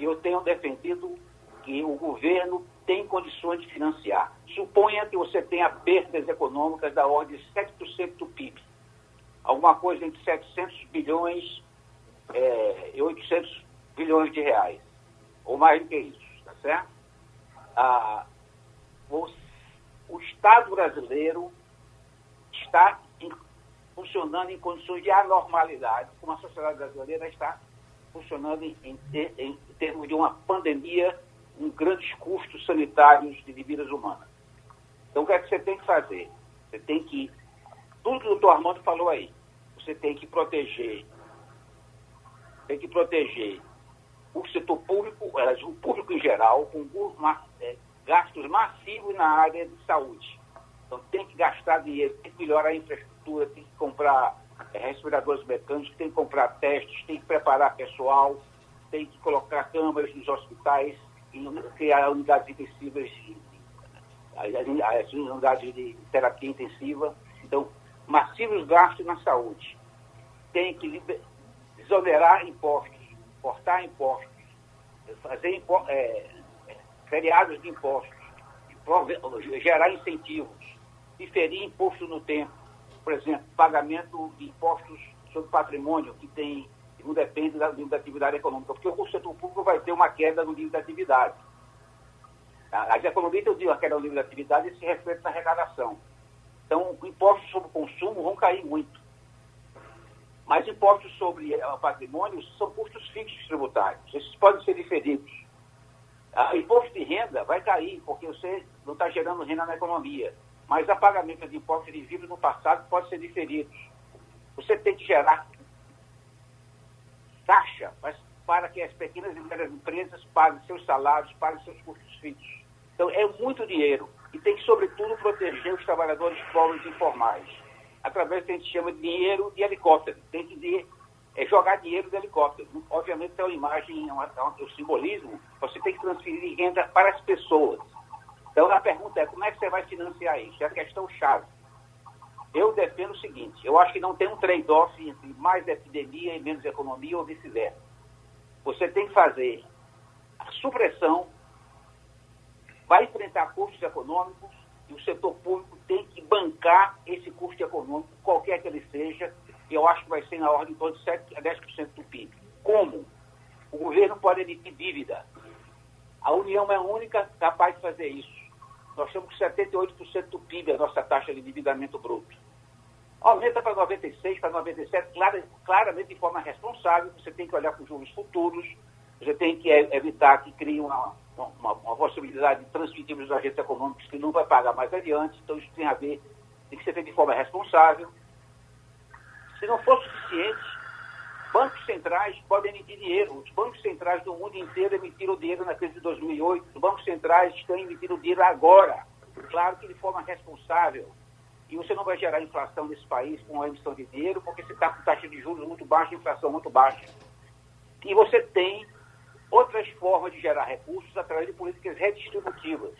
[0.00, 1.16] E eu tenho defendido
[1.62, 4.32] que o governo tem condições de financiar.
[4.52, 8.60] Suponha que você tenha perdas econômicas da ordem de 7% do PIB.
[9.44, 11.62] Alguma coisa entre 700 bilhões
[12.32, 14.83] é, e 800 bilhões de reais.
[15.44, 16.88] Ou mais do que isso, tá certo?
[17.76, 18.26] Ah,
[19.10, 19.28] o,
[20.08, 21.52] o Estado brasileiro
[22.52, 23.00] está
[23.94, 27.58] funcionando em condições de anormalidade, como a sociedade brasileira está
[28.12, 28.98] funcionando em, em,
[29.38, 31.18] em termos de uma pandemia
[31.58, 34.28] com grandes custos sanitários de vidas humanas.
[35.10, 36.28] Então, o que é que você tem que fazer?
[36.70, 37.30] Você tem que,
[38.02, 39.30] tudo que o doutor Armando falou aí,
[39.78, 41.06] você tem que proteger,
[42.66, 43.60] tem que proteger
[44.34, 46.86] o setor público, o público em geral, com
[47.60, 50.40] é, gastos massivos na área de saúde.
[50.86, 53.14] Então, tem que gastar dinheiro, tem que melhorar a infraestrutura
[53.46, 54.38] tem que comprar
[54.72, 58.36] é, respiradores mecânicos, tem que comprar testes, tem que preparar pessoal,
[58.90, 60.96] tem que colocar câmaras nos hospitais,
[61.76, 63.10] criar unidades intensivas,
[64.36, 67.14] as unidades de terapia intensiva.
[67.42, 67.68] Então,
[68.06, 69.76] massivos gastos na saúde.
[70.52, 71.02] Tem que
[71.78, 72.96] exonerar impostos,
[73.44, 74.26] cortar impostos,
[75.22, 76.26] fazer impo é,
[77.10, 78.10] feriados de impostos,
[79.62, 80.56] gerar incentivos,
[81.18, 82.50] diferir imposto no tempo,
[83.04, 84.98] por exemplo, pagamento de impostos
[85.30, 86.66] sobre patrimônio, que tem,
[87.04, 90.54] não depende da, da atividade econômica, porque o setor público vai ter uma queda no
[90.54, 91.34] nível da atividade.
[92.72, 95.98] As economias, eu digo, a queda livre de atividade se reflete na arrecadação.
[96.64, 99.03] Então, impostos sobre consumo vão cair muito.
[100.46, 104.02] Mas impostos sobre o patrimônio são custos fixos tributários.
[104.12, 105.30] Esses podem ser diferidos.
[106.34, 110.34] Ah, imposto de renda vai cair, porque você não está gerando renda na economia.
[110.68, 113.74] Mas a pagamento de impostos de vírus no passado pode ser diferidos.
[114.56, 115.46] Você tem que gerar
[117.46, 117.92] taxa
[118.46, 122.64] para que as pequenas e médias empresas paguem seus salários, paguem seus custos fixos.
[122.94, 124.08] Então, é muito dinheiro.
[124.32, 127.63] E tem que, sobretudo, proteger os trabalhadores pobres e informais.
[128.04, 130.16] Através do que a gente chama de dinheiro de helicóptero.
[130.30, 130.86] Tem que
[131.36, 132.68] é jogar dinheiro de helicóptero.
[132.88, 135.40] Obviamente, tem uma imagem, uma, um simbolismo.
[135.60, 137.80] Você tem que transferir renda para as pessoas.
[138.52, 140.62] Então, a pergunta é, como é que você vai financiar isso?
[140.62, 141.46] É a questão chave.
[142.54, 146.40] Eu defendo o seguinte, eu acho que não tem um trade-off entre mais epidemia e
[146.40, 147.82] menos economia ou vice-versa.
[148.64, 149.64] Você tem que fazer
[150.38, 151.26] a supressão
[152.86, 154.50] vai enfrentar custos econômicos
[154.94, 159.34] o setor público tem que bancar esse custo econômico, qualquer que ele seja,
[159.70, 162.30] eu acho que vai ser na ordem de 7 a 10% do PIB.
[162.62, 163.04] Como?
[163.72, 165.26] O governo pode emitir dívida.
[166.22, 168.44] A União é a única capaz de fazer isso.
[168.96, 172.36] Nós temos 78% do PIB, a nossa taxa de endividamento bruto.
[173.20, 175.18] Aumenta para 96, para 97,
[175.64, 177.10] claramente de forma responsável.
[177.18, 178.64] Você tem que olhar para os juros futuros,
[179.18, 184.06] você tem que evitar que crie uma, uma, uma possibilidade de transmitir os agentes econômicos
[184.06, 185.38] que não vai pagar mais adiante.
[185.42, 186.20] Então, isso tem a ver,
[186.70, 188.08] tem que ser feito de forma responsável.
[189.58, 190.64] Se não for suficiente,
[191.52, 193.38] bancos centrais podem emitir dinheiro.
[193.38, 196.66] Os bancos centrais do mundo inteiro emitiram dinheiro na crise de 2008.
[196.74, 199.06] Os bancos centrais estão emitindo dinheiro agora.
[199.50, 201.10] Claro que de forma responsável.
[201.68, 204.74] E você não vai gerar inflação nesse país com a emissão de dinheiro, porque você
[204.74, 207.04] está com taxa de juros muito baixa, inflação muito baixa.
[208.04, 208.86] E você tem
[209.50, 212.94] outras formas de gerar recursos através de políticas redistributivas.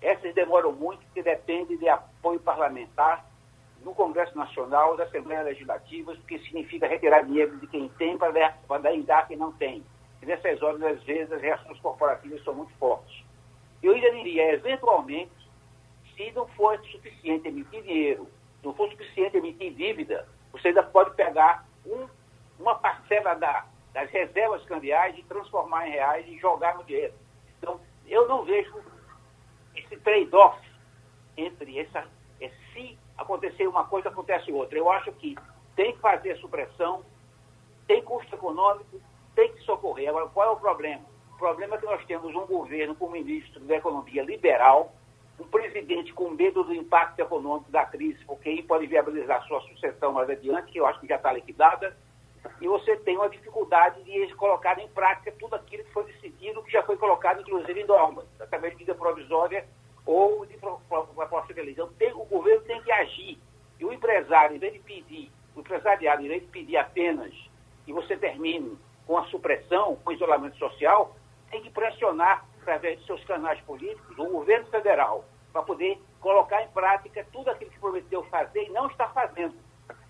[0.00, 3.24] Essas demoram muito, porque dependem de apoio parlamentar
[3.84, 9.26] no Congresso Nacional, da Assembleia Legislativa, que significa retirar dinheiro de quem tem para dar,
[9.26, 9.82] quem não tem.
[10.22, 13.24] E nessas horas, às vezes, as reações corporativas são muito fortes.
[13.82, 15.32] Eu ainda diria, eventualmente,
[16.14, 18.28] se não for suficiente emitir dinheiro,
[18.62, 22.06] não for suficiente emitir dívida, você ainda pode pegar um,
[22.58, 27.14] uma parcela da, das reservas cambiais e transformar em reais e jogar no dinheiro.
[27.58, 28.74] Então, eu não vejo
[29.74, 30.58] esse trade-off
[31.36, 32.06] entre essa,
[32.72, 34.78] se acontecer uma coisa, acontece outra.
[34.78, 35.36] Eu acho que
[35.76, 37.04] tem que fazer supressão,
[37.86, 39.00] tem custo econômico,
[39.34, 40.08] tem que socorrer.
[40.08, 41.02] Agora, qual é o problema?
[41.34, 44.92] O problema é que nós temos um governo com um ministro da Economia liberal,
[45.38, 50.12] um presidente com medo do impacto econômico da crise, porque aí pode viabilizar sua sucessão
[50.12, 51.96] mais adiante, que eu acho que já está liquidada,
[52.60, 56.70] e você tem uma dificuldade de colocar em prática tudo aquilo que foi decidido, que
[56.70, 59.66] já foi colocado, inclusive, em normas, através de medida provisória
[60.06, 61.76] ou de proposta de lei.
[61.98, 63.38] Tem, o governo tem que agir.
[63.78, 67.32] E o empresário, em vez de pedir, o empresariado, em vez de pedir apenas
[67.84, 71.16] que você termine com a supressão, com o isolamento social,
[71.50, 76.68] tem que pressionar, através de seus canais políticos, o governo federal, para poder colocar em
[76.68, 79.54] prática tudo aquilo que prometeu fazer e não está fazendo.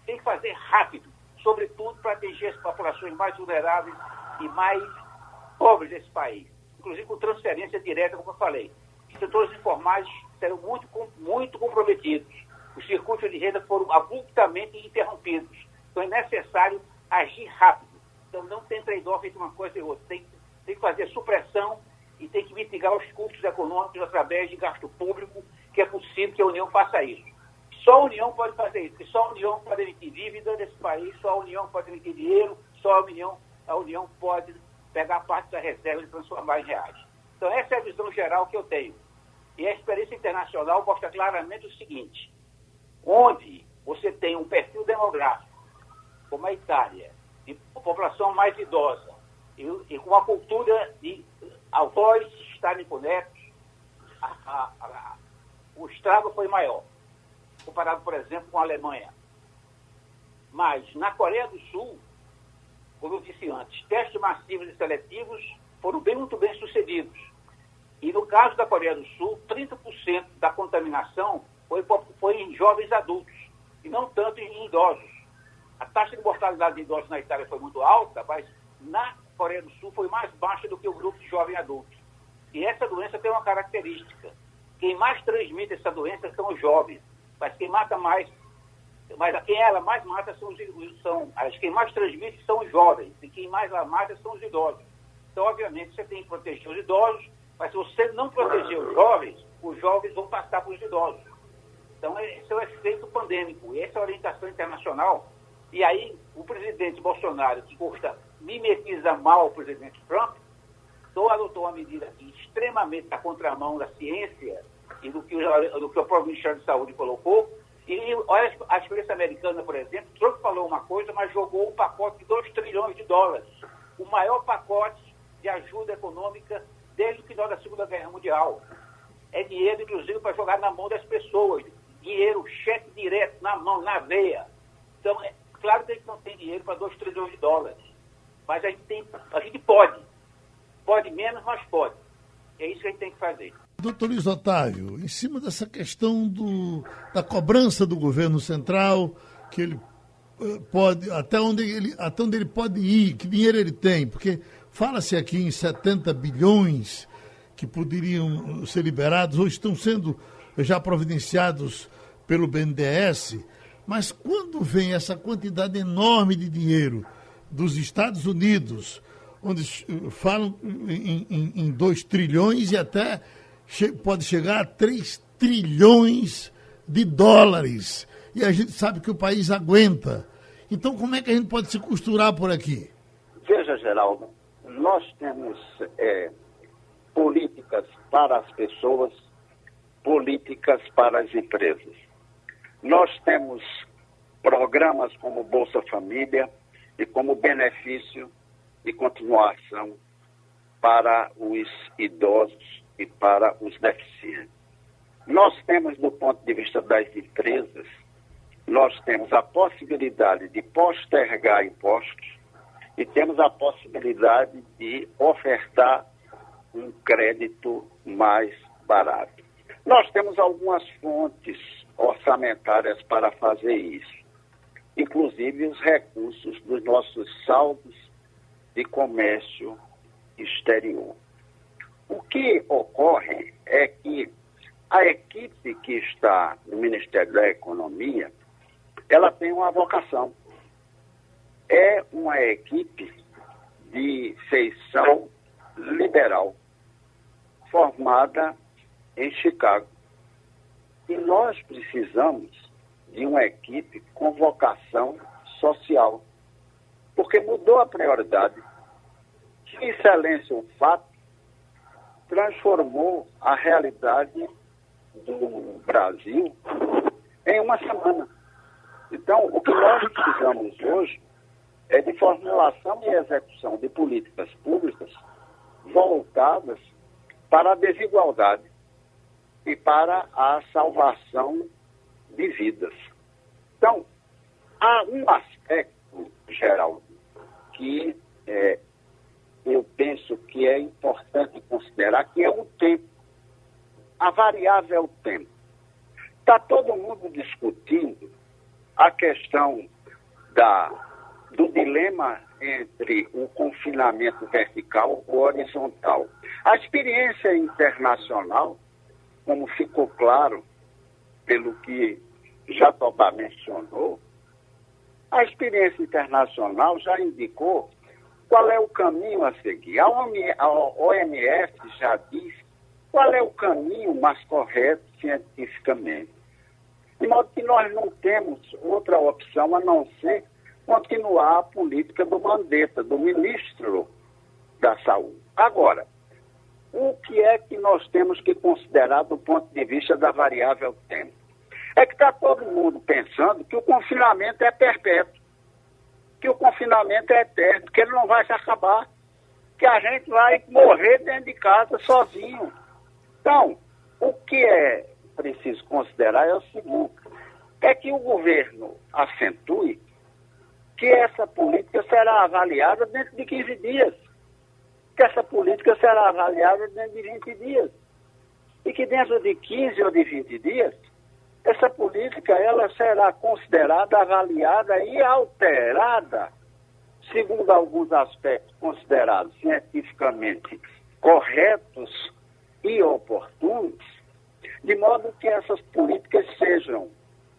[0.04, 1.08] Tem que fazer rápido
[1.42, 3.94] sobretudo para atingir as populações mais vulneráveis
[4.40, 4.82] e mais
[5.58, 6.46] pobres desse país,
[6.78, 8.72] inclusive com transferência direta, como eu falei.
[9.12, 10.06] Os setores informais
[10.38, 12.34] serão muito, muito comprometidos.
[12.76, 15.56] Os circuitos de renda foram abruptamente interrompidos.
[15.90, 17.90] Então é necessário agir rápido.
[18.28, 20.04] Então não tem trade-off entre uma coisa e outra.
[20.08, 20.24] Tem,
[20.64, 21.80] tem que fazer supressão
[22.18, 25.42] e tem que mitigar os custos econômicos através de gasto público,
[25.74, 27.29] que é possível que a União faça isso.
[27.84, 31.18] Só a União pode fazer isso, porque só a União pode emitir dívida nesse país,
[31.20, 34.54] só a União pode emitir dinheiro, só a União, a União pode
[34.92, 36.96] pegar parte da reserva e transformar em reais.
[37.36, 38.94] Então, essa é a visão geral que eu tenho.
[39.56, 42.30] E a experiência internacional mostra claramente o seguinte:
[43.04, 45.50] onde você tem um perfil demográfico,
[46.28, 47.12] como a Itália,
[47.46, 49.14] de população mais idosa,
[49.56, 51.24] e, e com uma cultura de
[51.72, 53.40] avós estarem com netos,
[54.20, 55.16] a, a, a,
[55.76, 56.82] o estrago foi maior
[57.64, 59.12] comparado, por exemplo, com a Alemanha.
[60.52, 61.98] Mas na Coreia do Sul,
[63.00, 65.42] como eu disse antes, testes massivos e seletivos
[65.80, 67.18] foram bem, muito bem sucedidos.
[68.02, 71.84] E no caso da Coreia do Sul, 30% da contaminação foi,
[72.18, 73.34] foi em jovens adultos,
[73.84, 75.10] e não tanto em idosos.
[75.78, 78.46] A taxa de mortalidade de idosos na Itália foi muito alta, mas
[78.80, 81.98] na Coreia do Sul foi mais baixa do que o grupo de jovens adultos.
[82.52, 84.32] E essa doença tem uma característica.
[84.78, 87.00] Quem mais transmite essa doença são os jovens.
[87.40, 88.28] Mas quem mata mais,
[89.16, 93.12] mas quem ela mais mata são os são, as quem mais transmite são os jovens,
[93.22, 94.84] e quem mais ela mata são os idosos.
[95.32, 99.46] Então, obviamente, você tem que proteger os idosos Mas se você não proteger os jovens,
[99.62, 101.20] os jovens vão passar para os idosos.
[101.98, 105.30] Então, esse é o efeito pandêmico, essa é a orientação internacional.
[105.70, 110.36] E aí, o presidente Bolsonaro, que gosta, mimetiza mal o presidente Trump,
[111.30, 114.64] adotou uma medida aqui extremamente na contramão da ciência
[115.02, 117.48] e do que o, do que o próprio Ministério de Saúde colocou.
[117.86, 122.18] E olha a experiência americana, por exemplo, Trump falou uma coisa, mas jogou um pacote
[122.18, 123.48] de 2 trilhões de dólares.
[123.98, 125.02] O maior pacote
[125.42, 126.64] de ajuda econômica
[126.96, 128.62] desde o final da Segunda Guerra Mundial.
[129.32, 131.64] É dinheiro, inclusive, para jogar na mão das pessoas.
[132.02, 134.46] Dinheiro, cheque direto, na mão, na veia.
[135.00, 137.78] Então, é claro que a gente não tem dinheiro para 2 trilhões de dólares.
[138.46, 140.00] Mas a gente, tem, a gente pode.
[140.84, 141.94] Pode menos, mas pode.
[142.58, 143.54] É isso que a gente tem que fazer.
[143.80, 149.16] Doutor Luiz Otávio, em cima dessa questão do, da cobrança do governo central,
[149.50, 149.80] que ele
[150.40, 154.38] eh, pode, até onde ele, até onde ele pode ir, que dinheiro ele tem, porque
[154.70, 157.08] fala-se aqui em 70 bilhões
[157.56, 160.18] que poderiam ser liberados ou estão sendo
[160.58, 161.88] já providenciados
[162.26, 163.38] pelo BNDES,
[163.86, 167.04] mas quando vem essa quantidade enorme de dinheiro
[167.50, 169.02] dos Estados Unidos,
[169.42, 169.64] onde
[170.10, 170.54] falam
[170.86, 173.22] em 2 trilhões e até
[173.70, 176.52] che pode chegar a 3 trilhões
[176.88, 178.06] de dólares.
[178.34, 180.26] E a gente sabe que o país aguenta.
[180.68, 182.90] Então, como é que a gente pode se costurar por aqui?
[183.46, 184.28] Veja, Geraldo,
[184.64, 185.56] nós temos
[185.96, 186.32] é,
[187.14, 189.12] políticas para as pessoas,
[190.02, 191.94] políticas para as empresas.
[192.82, 193.62] Nós temos
[194.42, 196.50] programas como Bolsa Família
[196.98, 198.28] e como benefício
[198.84, 199.94] de continuação
[200.80, 204.50] para os idosos e para os deficientes.
[205.26, 207.86] Nós temos, do ponto de vista das empresas,
[208.66, 212.38] nós temos a possibilidade de postergar impostos
[212.98, 216.06] e temos a possibilidade de ofertar
[216.74, 218.54] um crédito mais
[218.86, 219.42] barato.
[219.86, 221.58] Nós temos algumas fontes
[221.96, 224.24] orçamentárias para fazer isso,
[224.96, 227.96] inclusive os recursos dos nossos saldos
[228.74, 229.78] de comércio
[230.36, 231.16] exterior.
[232.10, 234.28] O que ocorre é que
[234.90, 238.32] a equipe que está no Ministério da Economia,
[239.08, 240.32] ela tem uma vocação.
[241.68, 243.14] É uma equipe
[243.92, 245.28] de feição
[245.76, 246.56] liberal,
[247.70, 248.56] formada
[249.16, 249.86] em Chicago.
[251.08, 252.50] E nós precisamos
[253.12, 255.16] de uma equipe com vocação
[255.60, 256.24] social,
[257.14, 258.60] porque mudou a prioridade.
[259.64, 261.09] Que excelência o fato
[262.30, 264.48] transformou a realidade
[265.26, 266.54] do Brasil
[267.44, 268.28] em uma semana.
[269.10, 271.20] Então, o que nós precisamos hoje
[271.88, 275.12] é de formulação e execução de políticas públicas
[275.92, 276.78] voltadas
[277.50, 278.62] para a desigualdade
[279.66, 281.66] e para a salvação
[282.36, 282.94] de vidas.
[283.76, 284.06] Então,
[284.80, 287.02] há um aspecto geral
[287.72, 288.16] que
[288.46, 288.78] é,
[289.64, 293.04] eu penso que é importante considerar, que é o tempo.
[294.18, 295.48] A variável é o tempo.
[296.40, 298.30] Está todo mundo discutindo
[298.96, 299.88] a questão
[300.52, 300.90] da,
[301.52, 306.26] do dilema entre o confinamento vertical ou horizontal.
[306.64, 308.78] A experiência internacional,
[309.44, 310.64] como ficou claro
[311.46, 312.20] pelo que
[312.68, 314.20] Jatobá mencionou,
[315.30, 317.88] a experiência internacional já indicou
[318.50, 320.00] qual é o caminho a seguir?
[320.00, 322.52] A OMS já diz
[323.12, 326.32] qual é o caminho mais correto cientificamente.
[327.20, 330.42] De modo que nós não temos outra opção a não ser
[330.84, 334.08] continuar a política do Mandetta, do ministro
[334.80, 335.40] da Saúde.
[335.56, 336.04] Agora,
[336.92, 341.32] o que é que nós temos que considerar do ponto de vista da variável tempo?
[341.94, 345.39] É que está todo mundo pensando que o confinamento é perpétuo
[346.40, 349.08] que o confinamento é eterno, que ele não vai se acabar,
[349.78, 352.72] que a gente vai morrer dentro de casa sozinho.
[353.40, 353.78] Então,
[354.18, 357.14] o que é preciso considerar é o seguinte,
[357.80, 360.00] é que o governo acentue
[360.96, 364.14] que essa política será avaliada dentro de 15 dias,
[365.16, 367.90] que essa política será avaliada dentro de 20 dias,
[368.84, 370.94] e que dentro de 15 ou de 20 dias
[371.64, 376.50] essa política ela será considerada, avaliada e alterada,
[377.32, 380.80] segundo alguns aspectos considerados cientificamente
[381.20, 382.32] corretos
[382.82, 384.02] e oportunos,
[384.82, 387.10] de modo que essas políticas sejam,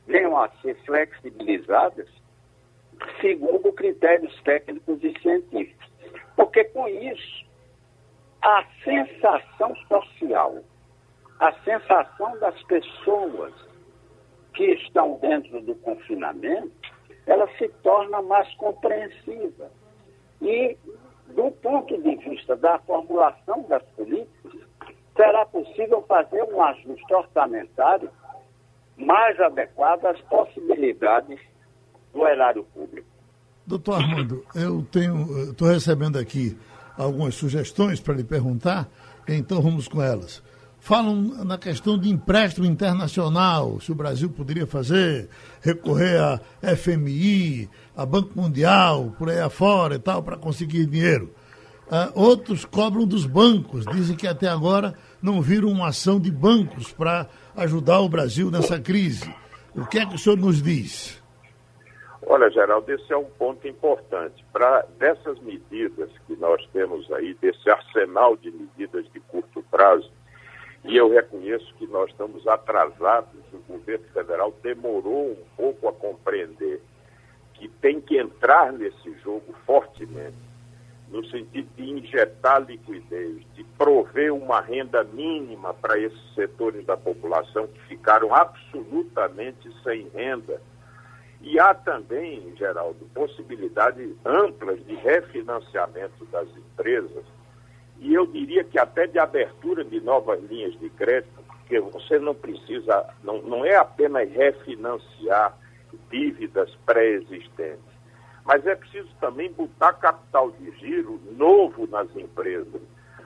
[0.08, 2.10] venham a ser flexibilizadas
[3.20, 5.90] segundo critérios técnicos e científicos.
[6.36, 7.46] Porque com isso,
[8.42, 10.58] a sensação social,
[11.40, 13.54] a sensação das pessoas
[14.54, 16.72] que estão dentro do confinamento,
[17.26, 19.72] ela se torna mais compreensiva.
[20.42, 20.78] E,
[21.36, 24.52] do ponto de vista da formulação das políticas,
[25.16, 28.10] será possível fazer um ajuste orçamentário
[28.98, 31.40] mais adequado às possibilidades
[32.14, 33.08] do erário público.
[33.66, 34.82] Doutor Armando, eu
[35.50, 36.58] estou recebendo aqui
[36.98, 38.88] algumas sugestões para lhe perguntar,
[39.28, 40.44] então vamos com elas.
[40.82, 45.30] Falam na questão de empréstimo internacional, se o Brasil poderia fazer,
[45.62, 46.42] recorrer a
[46.76, 51.36] FMI, a Banco Mundial, por aí afora e tal, para conseguir dinheiro.
[51.86, 56.92] Uh, outros cobram dos bancos, dizem que até agora não viram uma ação de bancos
[56.92, 59.32] para ajudar o Brasil nessa crise.
[59.76, 61.22] O que é que o senhor nos diz?
[62.26, 64.44] Olha, Geraldo, esse é um ponto importante.
[64.52, 70.10] Para dessas medidas que nós temos aí, desse arsenal de medidas de curto prazo,
[70.84, 76.82] e eu reconheço que nós estamos atrasados, o governo federal demorou um pouco a compreender
[77.54, 80.36] que tem que entrar nesse jogo fortemente,
[81.10, 87.68] no sentido de injetar liquidez, de prover uma renda mínima para esses setores da população
[87.68, 90.60] que ficaram absolutamente sem renda.
[91.42, 97.26] E há também, Geraldo, possibilidades amplas de refinanciamento das empresas
[98.02, 102.34] e eu diria que até de abertura de novas linhas de crédito, porque você não
[102.34, 105.56] precisa, não, não é apenas refinanciar
[106.10, 107.86] dívidas pré-existentes,
[108.44, 112.82] mas é preciso também botar capital de giro novo nas empresas.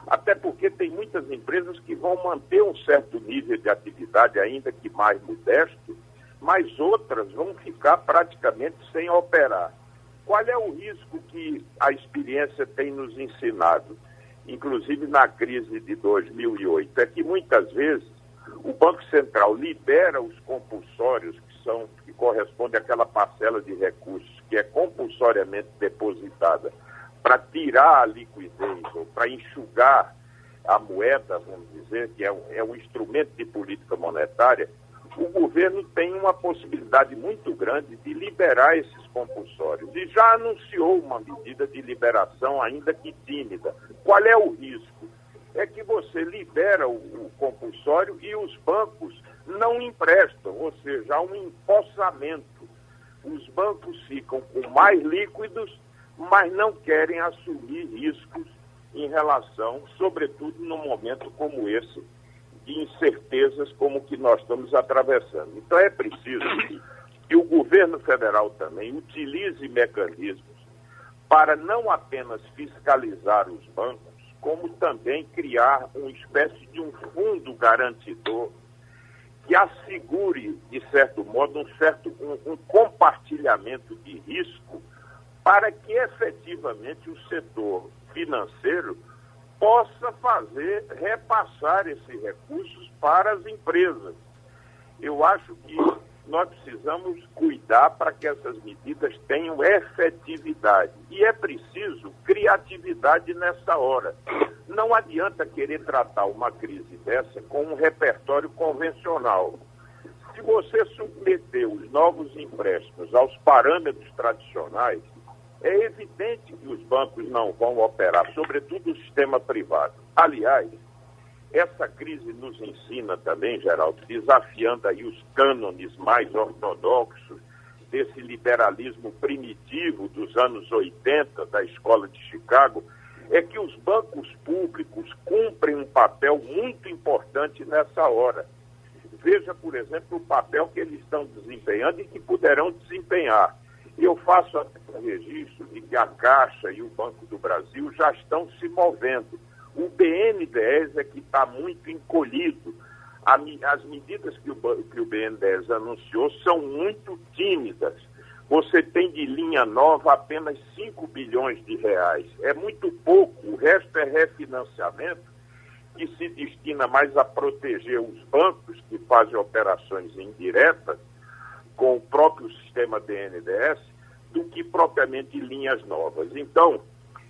[0.07, 4.89] Até porque tem muitas empresas que vão manter um certo nível de atividade, ainda que
[4.89, 5.97] mais modesto,
[6.41, 9.73] mas outras vão ficar praticamente sem operar.
[10.25, 13.97] Qual é o risco que a experiência tem nos ensinado,
[14.47, 16.99] inclusive na crise de 2008?
[16.99, 18.05] É que muitas vezes
[18.63, 24.57] o Banco Central libera os compulsórios, que são que corresponde àquela parcela de recursos que
[24.57, 26.71] é compulsoriamente depositada,
[27.23, 30.15] para tirar a liquidez ou para enxugar
[30.67, 34.69] a moeda, vamos dizer, que é um, é um instrumento de política monetária
[35.17, 41.19] o governo tem uma possibilidade muito grande de liberar esses compulsórios e já anunciou uma
[41.19, 43.73] medida de liberação, ainda que tímida.
[44.03, 45.07] Qual é o risco?
[45.53, 51.21] É que você libera o, o compulsório e os bancos não emprestam, ou seja, há
[51.21, 52.67] um empossamento.
[53.23, 55.79] Os bancos ficam com mais líquidos,
[56.17, 58.47] mas não querem assumir riscos
[58.93, 62.03] em relação, sobretudo num momento como esse,
[62.65, 65.51] de incertezas como que nós estamos atravessando.
[65.57, 66.45] Então é preciso
[67.27, 70.55] que o governo federal também utilize mecanismos
[71.29, 78.51] para não apenas fiscalizar os bancos, como também criar uma espécie de um fundo garantidor
[79.47, 84.81] que assegure, de certo modo, um certo um, um compartilhamento de risco
[85.43, 88.97] para que efetivamente o setor financeiro
[89.59, 94.15] possa fazer, repassar esses recursos para as empresas.
[95.01, 95.75] Eu acho que
[96.27, 100.93] nós precisamos cuidar para que essas medidas tenham efetividade.
[101.09, 104.15] E é preciso criatividade nessa hora.
[104.67, 109.59] Não adianta querer tratar uma crise dessa com um repertório convencional.
[110.33, 115.01] Se você submeter os novos empréstimos aos parâmetros tradicionais,
[115.65, 119.95] é evidente que os bancos não vão operar, sobretudo o sistema privado.
[120.15, 120.69] Aliás,
[121.51, 127.41] essa crise nos ensina também, Geraldo, desafiando aí os cânones mais ortodoxos
[127.89, 132.83] desse liberalismo primitivo dos anos 80 da escola de Chicago,
[133.31, 138.45] é que os bancos públicos cumprem um papel muito importante nessa hora.
[139.23, 143.57] Veja, por exemplo, o papel que eles estão desempenhando e que poderão desempenhar.
[143.97, 148.11] E eu faço o registro de que a Caixa e o Banco do Brasil já
[148.11, 149.39] estão se movendo.
[149.75, 152.75] O BNDES é que está muito encolhido.
[153.25, 157.95] as medidas que o, que o BNDES anunciou são muito tímidas.
[158.49, 162.27] Você tem de linha nova apenas 5 bilhões de reais.
[162.41, 163.47] É muito pouco.
[163.47, 165.33] O resto é refinanciamento
[165.95, 170.99] que se destina mais a proteger os bancos que fazem operações indiretas
[171.75, 173.79] com o próprio sistema BNDES
[174.31, 176.29] do que propriamente linhas novas.
[176.35, 176.81] Então,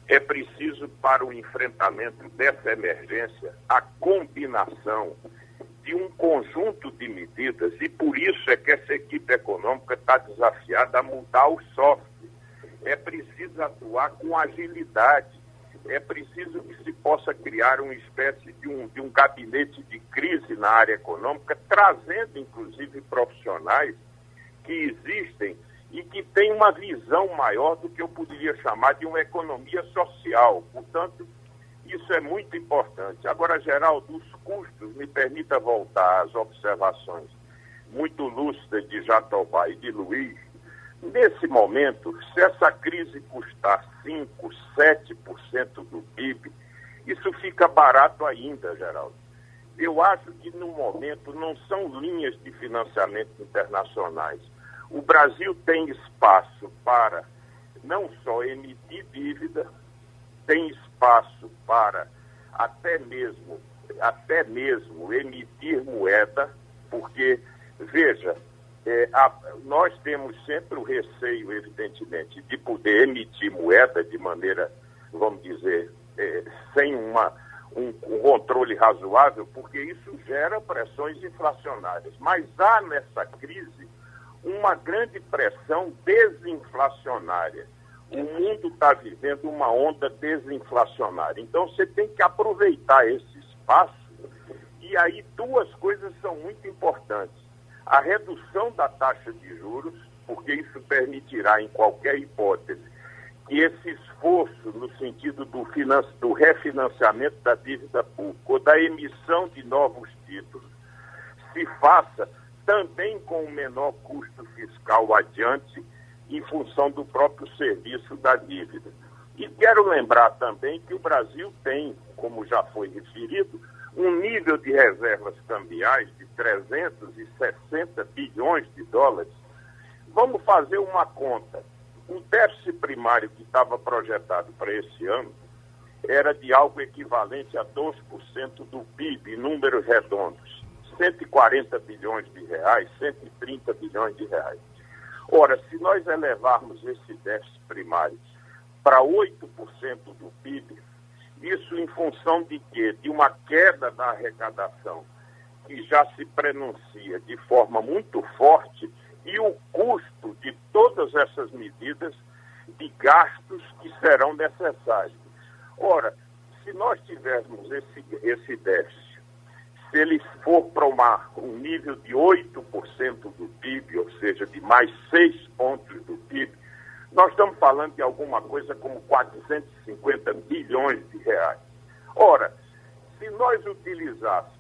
[0.07, 5.15] é preciso para o enfrentamento dessa emergência a combinação
[5.83, 10.99] de um conjunto de medidas e por isso é que essa equipe econômica está desafiada
[10.99, 12.09] a mudar o software.
[12.83, 15.39] É preciso atuar com agilidade,
[15.87, 20.55] é preciso que se possa criar uma espécie de um, de um gabinete de crise
[20.55, 23.95] na área econômica, trazendo inclusive profissionais
[24.66, 25.57] que existem
[25.91, 30.63] e que têm uma visão maior do que eu poderia chamar de uma economia social.
[30.74, 31.28] Portanto,
[31.86, 33.28] isso é muito importante.
[33.28, 37.30] Agora, Geraldo, os custos, me permita voltar às observações
[37.91, 40.36] muito lúcidas de Jatobá e de Luiz.
[41.01, 44.28] Nesse momento, se essa crise custar 5%,
[44.76, 46.51] 7% do PIB,
[47.05, 49.13] isso fica barato ainda, Geraldo.
[49.78, 54.41] Eu acho que no momento não são linhas de financiamento internacionais.
[54.89, 57.23] O Brasil tem espaço para
[57.83, 59.67] não só emitir dívida,
[60.45, 62.07] tem espaço para
[62.53, 63.59] até mesmo,
[63.99, 66.49] até mesmo emitir moeda,
[66.89, 67.39] porque,
[67.79, 68.36] veja,
[68.86, 69.31] é, a,
[69.63, 74.71] nós temos sempre o receio, evidentemente, de poder emitir moeda de maneira,
[75.11, 77.33] vamos dizer, é, sem uma,
[77.75, 82.13] um, um, controle razoável, porque isso gera pressões inflacionárias.
[82.19, 83.88] Mas há nessa crise
[84.45, 87.67] uma grande pressão desinflacionária.
[88.11, 91.41] O mundo está vivendo uma onda desinflacionária.
[91.41, 93.93] Então você tem que aproveitar esse espaço.
[94.79, 97.35] E aí duas coisas são muito importantes.
[97.87, 99.95] A redução da taxa de juros,
[100.27, 102.81] porque isso permitirá, em qualquer hipótese,
[103.47, 105.67] que esse esforço no sentido do,
[106.19, 110.65] do refinanciamento da dívida pública ou da emissão de novos títulos
[111.53, 112.27] se faça
[112.66, 115.84] também com o menor custo fiscal adiante
[116.30, 118.91] em função do próprio serviço da dívida.
[119.38, 123.59] E quero lembrar também que o Brasil tem, como já foi referido,
[123.95, 129.32] um nível de reservas cambiais de 360 bilhões de dólares.
[130.09, 131.63] Vamos fazer uma conta.
[132.07, 135.34] O déficit primário que estava projetado para esse ano
[136.07, 137.95] era de algo equivalente a 2%
[138.70, 140.64] do PIB, números redondos.
[140.97, 144.59] 140 bilhões de reais, 130 bilhões de reais.
[145.31, 148.19] Ora, se nós elevarmos esse déficit primário
[148.83, 149.39] para 8%
[150.19, 150.77] do PIB,
[151.41, 152.93] isso em função de quê?
[153.01, 155.03] De uma queda da arrecadação
[155.65, 158.91] que já se prenuncia de forma muito forte
[159.25, 162.15] e o custo de todas essas medidas
[162.77, 165.17] de gastos que serão necessários.
[165.77, 166.15] Ora,
[166.63, 169.05] se nós tivermos esse, esse déficit
[169.95, 170.85] se ele for para
[171.37, 172.51] um nível de 8%
[173.37, 176.51] do PIB, ou seja, de mais 6 pontos do PIB,
[177.13, 181.59] nós estamos falando de alguma coisa como 450 bilhões de reais.
[182.13, 182.53] Ora,
[183.17, 184.51] se nós utilizássemos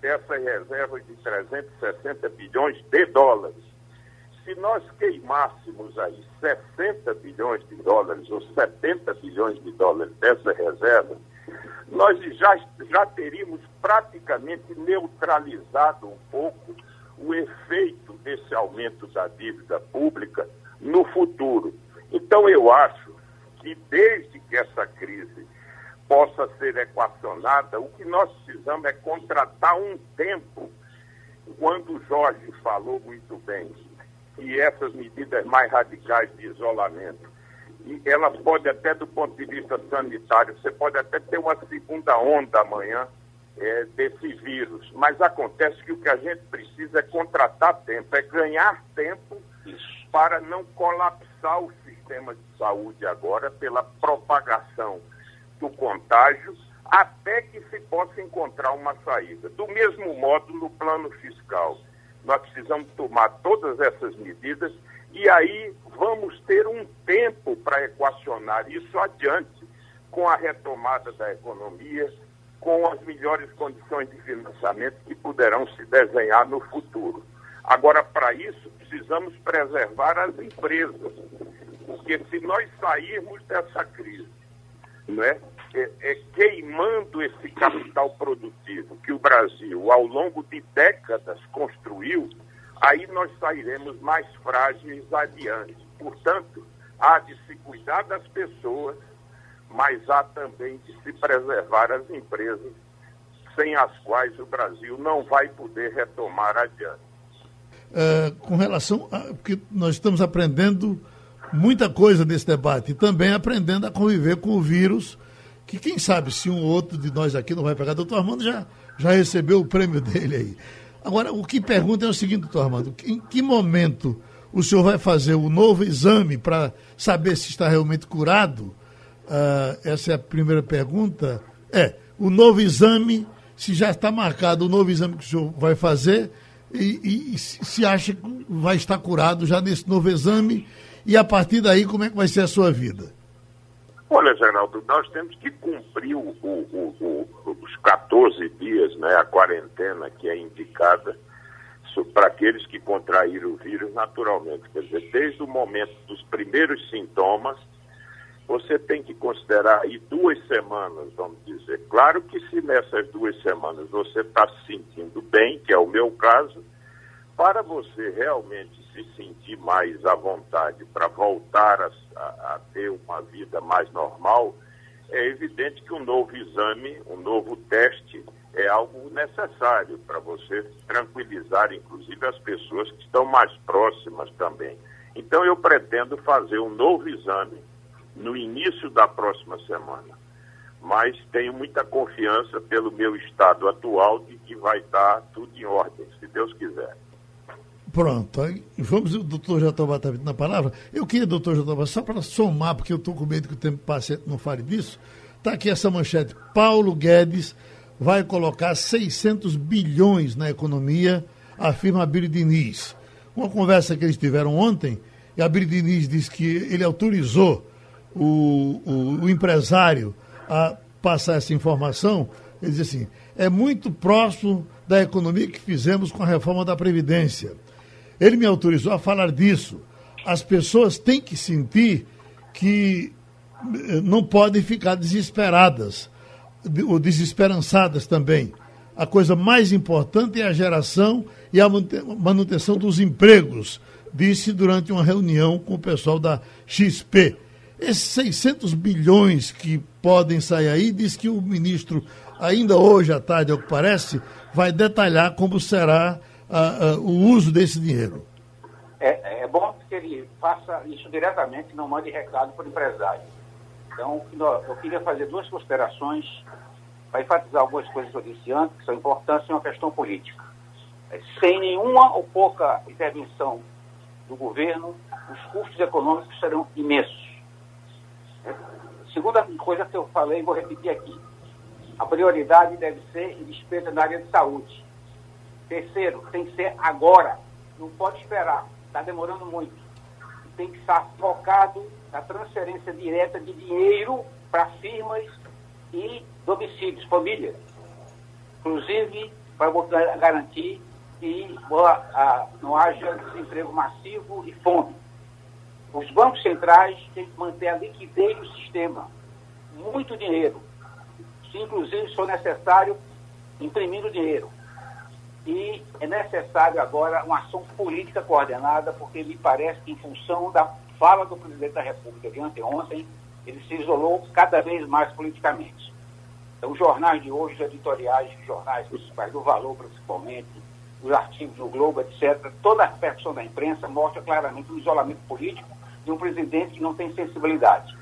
[0.00, 3.62] essas reservas de 360 bilhões de dólares,
[4.46, 11.18] se nós queimássemos aí 60 bilhões de dólares ou 70 bilhões de dólares dessa reserva,
[11.88, 12.56] nós já,
[12.90, 16.74] já teríamos praticamente neutralizado um pouco
[17.18, 20.48] o efeito desse aumento da dívida pública
[20.80, 21.74] no futuro.
[22.10, 23.14] Então, eu acho
[23.60, 25.46] que desde que essa crise
[26.08, 30.70] possa ser equacionada, o que nós precisamos é contratar um tempo,
[31.58, 33.70] quando o Jorge falou muito bem,
[34.38, 37.33] e essas medidas mais radicais de isolamento
[37.84, 42.18] e elas podem até do ponto de vista sanitário, você pode até ter uma segunda
[42.18, 43.06] onda amanhã
[43.58, 48.22] é, desse vírus, mas acontece que o que a gente precisa é contratar tempo, é
[48.22, 49.40] ganhar tempo
[50.10, 55.00] para não colapsar o sistema de saúde agora pela propagação
[55.60, 56.56] do contágio,
[56.86, 59.48] até que se possa encontrar uma saída.
[59.50, 61.78] Do mesmo modo, no plano fiscal,
[62.24, 64.72] nós precisamos tomar todas essas medidas
[65.14, 69.64] e aí vamos ter um tempo para equacionar isso adiante
[70.10, 72.12] com a retomada da economia,
[72.60, 77.24] com as melhores condições de financiamento que poderão se desenhar no futuro.
[77.62, 81.12] Agora, para isso, precisamos preservar as empresas,
[81.86, 84.28] porque se nós sairmos dessa crise,
[85.08, 85.40] né,
[85.74, 92.28] é, é queimando esse capital produtivo que o Brasil, ao longo de décadas, construiu,
[92.84, 95.76] aí nós sairemos mais frágeis adiante.
[95.98, 96.64] Portanto,
[96.98, 98.96] há de se cuidar das pessoas,
[99.70, 102.72] mas há também de se preservar as empresas,
[103.56, 107.00] sem as quais o Brasil não vai poder retomar adiante.
[107.92, 109.20] É, com relação a.
[109.20, 111.00] Porque nós estamos aprendendo
[111.52, 115.16] muita coisa nesse debate também aprendendo a conviver com o vírus,
[115.64, 117.94] que quem sabe se um ou outro de nós aqui não vai pegar.
[117.94, 118.66] Doutor Armando já,
[118.98, 120.58] já recebeu o prêmio dele aí.
[121.04, 124.18] Agora, o que pergunta é o seguinte, doutor Armando, em que momento
[124.50, 128.74] o senhor vai fazer o novo exame para saber se está realmente curado?
[129.24, 131.42] Uh, essa é a primeira pergunta.
[131.70, 135.74] É, o novo exame, se já está marcado o novo exame que o senhor vai
[135.74, 136.30] fazer,
[136.72, 140.66] e, e, se acha que vai estar curado já nesse novo exame,
[141.04, 143.12] e a partir daí, como é que vai ser a sua vida?
[144.16, 150.08] Olha, Geraldo, nós temos que cumprir o, o, o, os 14 dias, né, a quarentena
[150.08, 151.18] que é indicada
[152.12, 154.70] para aqueles que contraíram o vírus naturalmente.
[154.72, 157.58] Quer dizer, desde o momento dos primeiros sintomas,
[158.46, 161.80] você tem que considerar aí duas semanas, vamos dizer.
[161.88, 166.12] Claro que se nessas duas semanas você está se sentindo bem, que é o meu
[166.12, 166.64] caso,
[167.36, 173.22] para você realmente se sentir mais à vontade para voltar a, a, a, ter uma
[173.22, 174.54] vida mais normal,
[175.10, 178.24] é evidente que um novo exame, um novo teste
[178.54, 184.78] é algo necessário para você tranquilizar, inclusive, as pessoas que estão mais próximas também.
[185.16, 187.62] Então, eu pretendo fazer um novo exame
[188.14, 190.14] no início da próxima semana.
[190.80, 196.06] Mas tenho muita confiança pelo meu estado atual de que vai estar tudo em ordem,
[196.20, 196.96] se Deus quiser.
[197.94, 198.40] Pronto,
[198.76, 200.72] vamos, o doutor Jatobá está na palavra.
[200.92, 203.78] Eu queria, doutor Jatobá, só para somar, porque eu estou com medo que o tempo
[203.78, 204.98] passe não fale disso,
[205.38, 206.34] está aqui essa manchete.
[206.52, 207.54] Paulo Guedes
[207.98, 211.24] vai colocar 600 bilhões na economia,
[211.56, 212.96] afirma a Biri Diniz.
[213.36, 214.98] Uma conversa que eles tiveram ontem,
[215.36, 217.64] e a Biri Diniz disse que ele autorizou
[218.12, 220.12] o, o, o empresário
[220.48, 222.28] a passar essa informação,
[222.60, 227.62] ele diz assim, é muito próximo da economia que fizemos com a reforma da Previdência
[228.24, 229.82] ele me autorizou a falar disso.
[230.24, 232.06] As pessoas têm que sentir
[232.54, 233.12] que
[233.90, 236.08] eh, não podem ficar desesperadas
[236.86, 238.50] ou desesperançadas também.
[238.96, 243.78] A coisa mais importante é a geração e a manutenção dos empregos,
[244.12, 247.36] disse durante uma reunião com o pessoal da XP.
[247.78, 252.02] Esses 600 bilhões que podem sair aí, diz que o ministro,
[252.40, 254.18] ainda hoje à tarde, ao que parece,
[254.54, 256.18] vai detalhar como será
[256.50, 258.26] uh, uh, o uso desse dinheiro?
[259.00, 263.22] É, é bom que ele faça isso diretamente, não mande recado para o empresário.
[263.92, 264.22] Então,
[264.68, 266.24] eu queria fazer duas considerações
[267.10, 270.42] para enfatizar algumas coisas que eu disse antes, que são importantes em uma questão política.
[271.12, 273.60] É, sem nenhuma ou pouca intervenção
[274.28, 274.96] do governo,
[275.30, 277.38] os custos econômicos serão imensos.
[278.44, 278.52] É,
[279.12, 281.16] segunda coisa que eu falei, vou repetir aqui.
[282.00, 284.83] A prioridade deve ser despesa na área de saúde.
[285.68, 287.38] Terceiro, tem que ser agora.
[287.78, 288.66] Não pode esperar.
[288.86, 289.74] Está demorando muito.
[290.56, 295.24] Tem que estar focado na transferência direta de dinheiro para firmas
[295.92, 297.56] e domicílios, famílias.
[298.60, 299.70] Inclusive, para
[300.16, 300.80] garantir
[301.18, 301.58] que
[302.62, 304.94] não haja desemprego massivo e fome.
[305.92, 309.08] Os bancos centrais têm que manter a liquidez do sistema.
[309.74, 310.60] Muito dinheiro.
[311.50, 312.96] Se, inclusive, for necessário,
[313.60, 314.50] imprimindo dinheiro.
[315.46, 320.72] E é necessário agora uma ação política coordenada, porque me parece que, em função da
[320.98, 323.06] fala do presidente da República de anteontem,
[323.46, 325.92] ele se isolou cada vez mais politicamente.
[326.56, 330.48] Então, os jornais de hoje, os editoriais, os jornais principais, do Valor principalmente,
[331.02, 335.68] os artigos do Globo, etc., toda a repercussão da imprensa mostra claramente o isolamento político
[336.06, 337.94] de um presidente que não tem sensibilidade.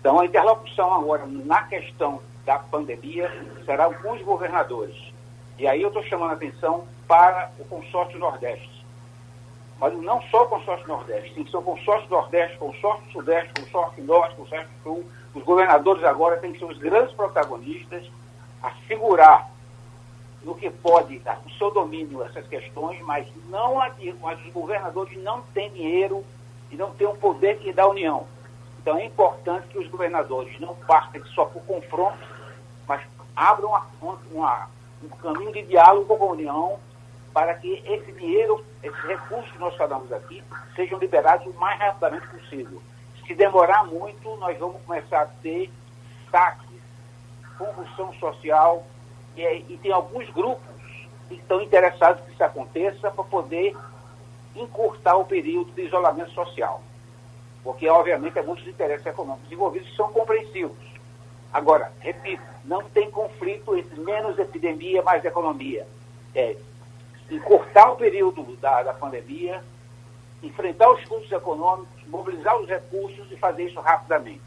[0.00, 3.30] Então, a interlocução agora na questão da pandemia
[3.64, 5.07] será com os governadores
[5.58, 8.84] e aí eu estou chamando a atenção para o consórcio Nordeste.
[9.80, 14.04] Mas não só o consórcio Nordeste, tem que ser o consórcio Nordeste, consórcio Sudeste, consórcio
[14.04, 15.04] Norte, consórcio Sul.
[15.34, 18.08] Os governadores agora têm que ser os grandes protagonistas
[18.62, 19.50] a segurar
[20.42, 23.74] no que pode dar o seu domínio essas questões, mas não
[24.20, 26.24] mas os governadores não têm dinheiro
[26.70, 28.26] e não têm o poder que dá a União.
[28.80, 32.18] Então é importante que os governadores não partam só por confronto,
[32.86, 33.02] mas
[33.36, 34.68] abram uma,
[35.02, 36.78] um caminho de diálogo com a União
[37.32, 40.42] para que esse dinheiro, esses recursos que nós falamos aqui,
[40.74, 42.82] sejam liberados o mais rapidamente possível.
[43.26, 45.70] Se demorar muito, nós vamos começar a ter
[46.30, 46.80] saques,
[47.56, 48.84] convulsão social,
[49.36, 50.74] e, e tem alguns grupos
[51.28, 53.76] que estão interessados que isso aconteça para poder
[54.56, 56.82] encurtar o período de isolamento social.
[57.62, 60.76] Porque, obviamente, há muitos interesses econômicos envolvidos que são compreensivos.
[61.52, 65.86] Agora, repito, não tem conflito entre menos epidemia, mais economia.
[66.34, 66.56] É
[67.30, 69.62] encurtar o período da, da pandemia,
[70.42, 74.42] enfrentar os custos econômicos, mobilizar os recursos e fazer isso rapidamente.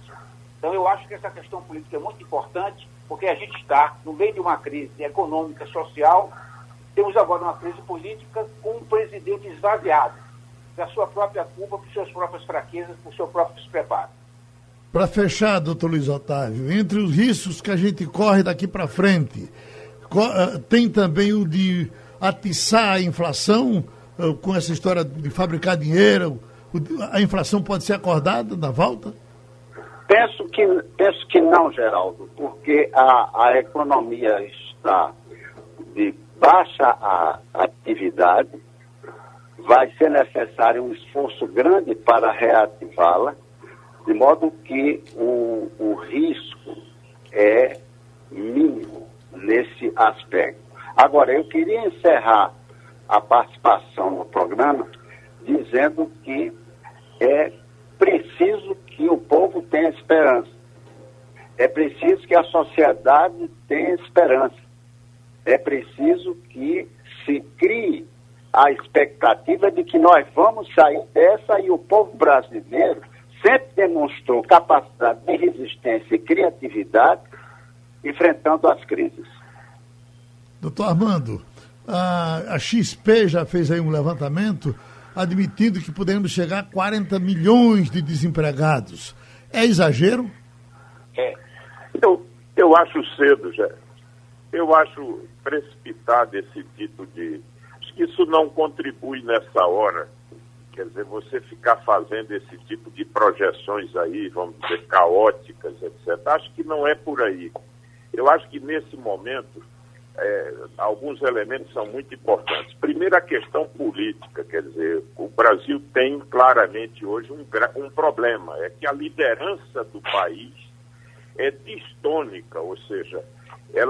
[0.58, 4.14] Então, eu acho que essa questão política é muito importante, porque a gente está no
[4.14, 6.32] meio de uma crise econômica, social,
[6.94, 10.14] temos agora uma crise política com um presidente esvaziado
[10.76, 14.10] da sua própria culpa, por suas próprias fraquezas, por seu próprio despreparo.
[14.92, 19.50] Para fechar, doutor Luiz Otávio, entre os riscos que a gente corre daqui para frente,
[19.50, 21.90] eh, tem também o de
[22.20, 23.86] atiçar a inflação
[24.20, 26.40] eh, com essa história de fabricar dinheiro.
[27.12, 29.14] A inflação pode ser acordada na volta?
[30.10, 30.68] Penso que,
[30.98, 35.14] penso que não, Geraldo, porque a, a economia está
[35.96, 38.50] de baixa atividade,
[39.60, 43.36] vai ser necessário um esforço grande para reativá-la,
[44.06, 46.78] de modo que o, o risco
[47.32, 47.80] é
[48.32, 50.62] mínimo nesse aspecto.
[50.96, 52.54] Agora, eu queria encerrar
[53.08, 54.88] a participação no programa
[55.44, 56.52] dizendo que
[57.20, 57.52] é
[57.98, 60.50] preciso que o povo tenha esperança.
[61.58, 64.56] É preciso que a sociedade tenha esperança.
[65.46, 66.88] É preciso que
[67.26, 68.08] se crie
[68.54, 73.02] a expectativa de que nós vamos sair dessa e o povo brasileiro
[73.42, 77.22] sempre demonstrou capacidade de resistência e criatividade
[78.04, 79.28] enfrentando as crises.
[80.60, 81.42] Doutor Armando,
[81.88, 84.76] a, a XP já fez aí um levantamento
[85.16, 89.16] admitindo que podemos chegar a 40 milhões de desempregados.
[89.52, 90.30] É exagero?
[91.18, 91.34] É.
[92.02, 92.26] Eu,
[92.56, 93.70] eu acho cedo, já.
[94.54, 97.42] Eu acho precipitado esse tipo de.
[97.80, 100.08] Acho que isso não contribui nessa hora.
[100.82, 106.20] Quer dizer, você ficar fazendo esse tipo de projeções aí, vamos dizer, caóticas, etc.
[106.26, 107.52] Acho que não é por aí.
[108.12, 109.64] Eu acho que nesse momento
[110.18, 112.74] é, alguns elementos são muito importantes.
[112.80, 118.72] Primeiro, a questão política, quer dizer, o Brasil tem claramente hoje um, um problema, é
[118.72, 120.52] que a liderança do país
[121.38, 123.24] é distônica, ou seja,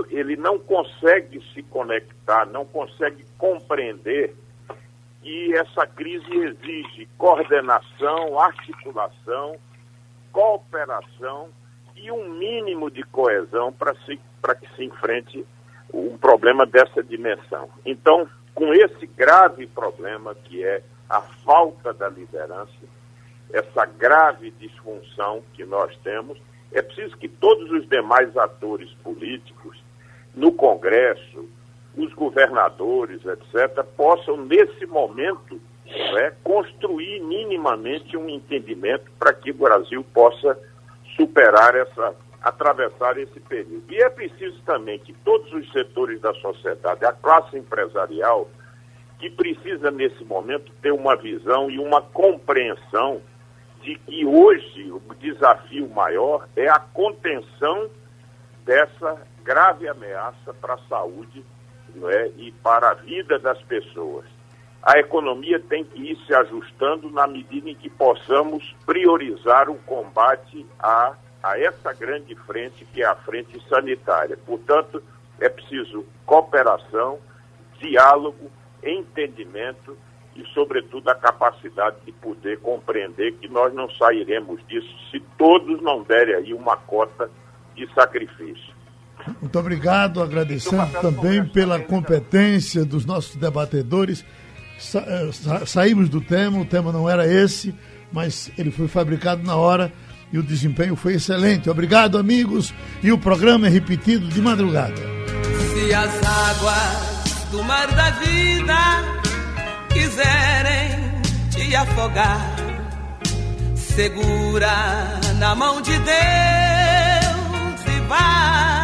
[0.10, 4.36] ele não consegue se conectar, não consegue compreender
[5.22, 9.58] que essa crise exige coordenação, articulação,
[10.32, 11.50] cooperação
[11.96, 13.94] e um mínimo de coesão para
[14.56, 15.46] que se enfrente
[15.94, 17.70] um problema dessa dimensão.
[17.86, 22.72] Então, com esse grave problema que é a falta da liderança,
[23.54, 26.38] essa grave disfunção que nós temos,
[26.72, 29.78] é preciso que todos os demais atores políticos,
[30.34, 31.50] no Congresso,
[31.96, 40.06] os governadores, etc., possam, nesse momento, né, construir minimamente um entendimento para que o Brasil
[40.14, 40.58] possa
[41.16, 43.84] superar essa atravessar esse período.
[43.90, 48.50] E é preciso também que todos os setores da sociedade, a classe empresarial,
[49.20, 53.22] que precisa nesse momento ter uma visão e uma compreensão
[53.84, 57.90] de que hoje o desafio maior é a contenção
[58.66, 61.44] dessa grave ameaça para a saúde
[61.96, 64.26] não é, e para a vida das pessoas.
[64.84, 70.66] A economia tem que ir se ajustando na medida em que possamos priorizar o combate
[70.80, 74.38] à a essa grande frente que é a frente sanitária.
[74.46, 75.02] Portanto,
[75.40, 77.20] é preciso cooperação,
[77.80, 78.52] diálogo,
[78.84, 79.98] entendimento
[80.36, 86.04] e, sobretudo, a capacidade de poder compreender que nós não sairemos disso se todos não
[86.04, 87.30] derem aí uma cota
[87.76, 88.81] de sacrifício.
[89.42, 94.24] Muito obrigado, agradecendo também pela competência dos nossos debatedores.
[94.80, 97.74] Sa eh, sa saímos do tema, o tema não era esse,
[98.12, 99.92] mas ele foi fabricado na hora
[100.34, 101.70] e o desempenho foi excelente.
[101.70, 102.74] Obrigado, amigos.
[103.04, 104.96] E o programa é repetido de madrugada.
[105.74, 108.78] Se as águas do mar da vida
[109.90, 112.56] quiserem te afogar,
[113.76, 116.08] segura na mão de Deus
[117.88, 118.81] e vai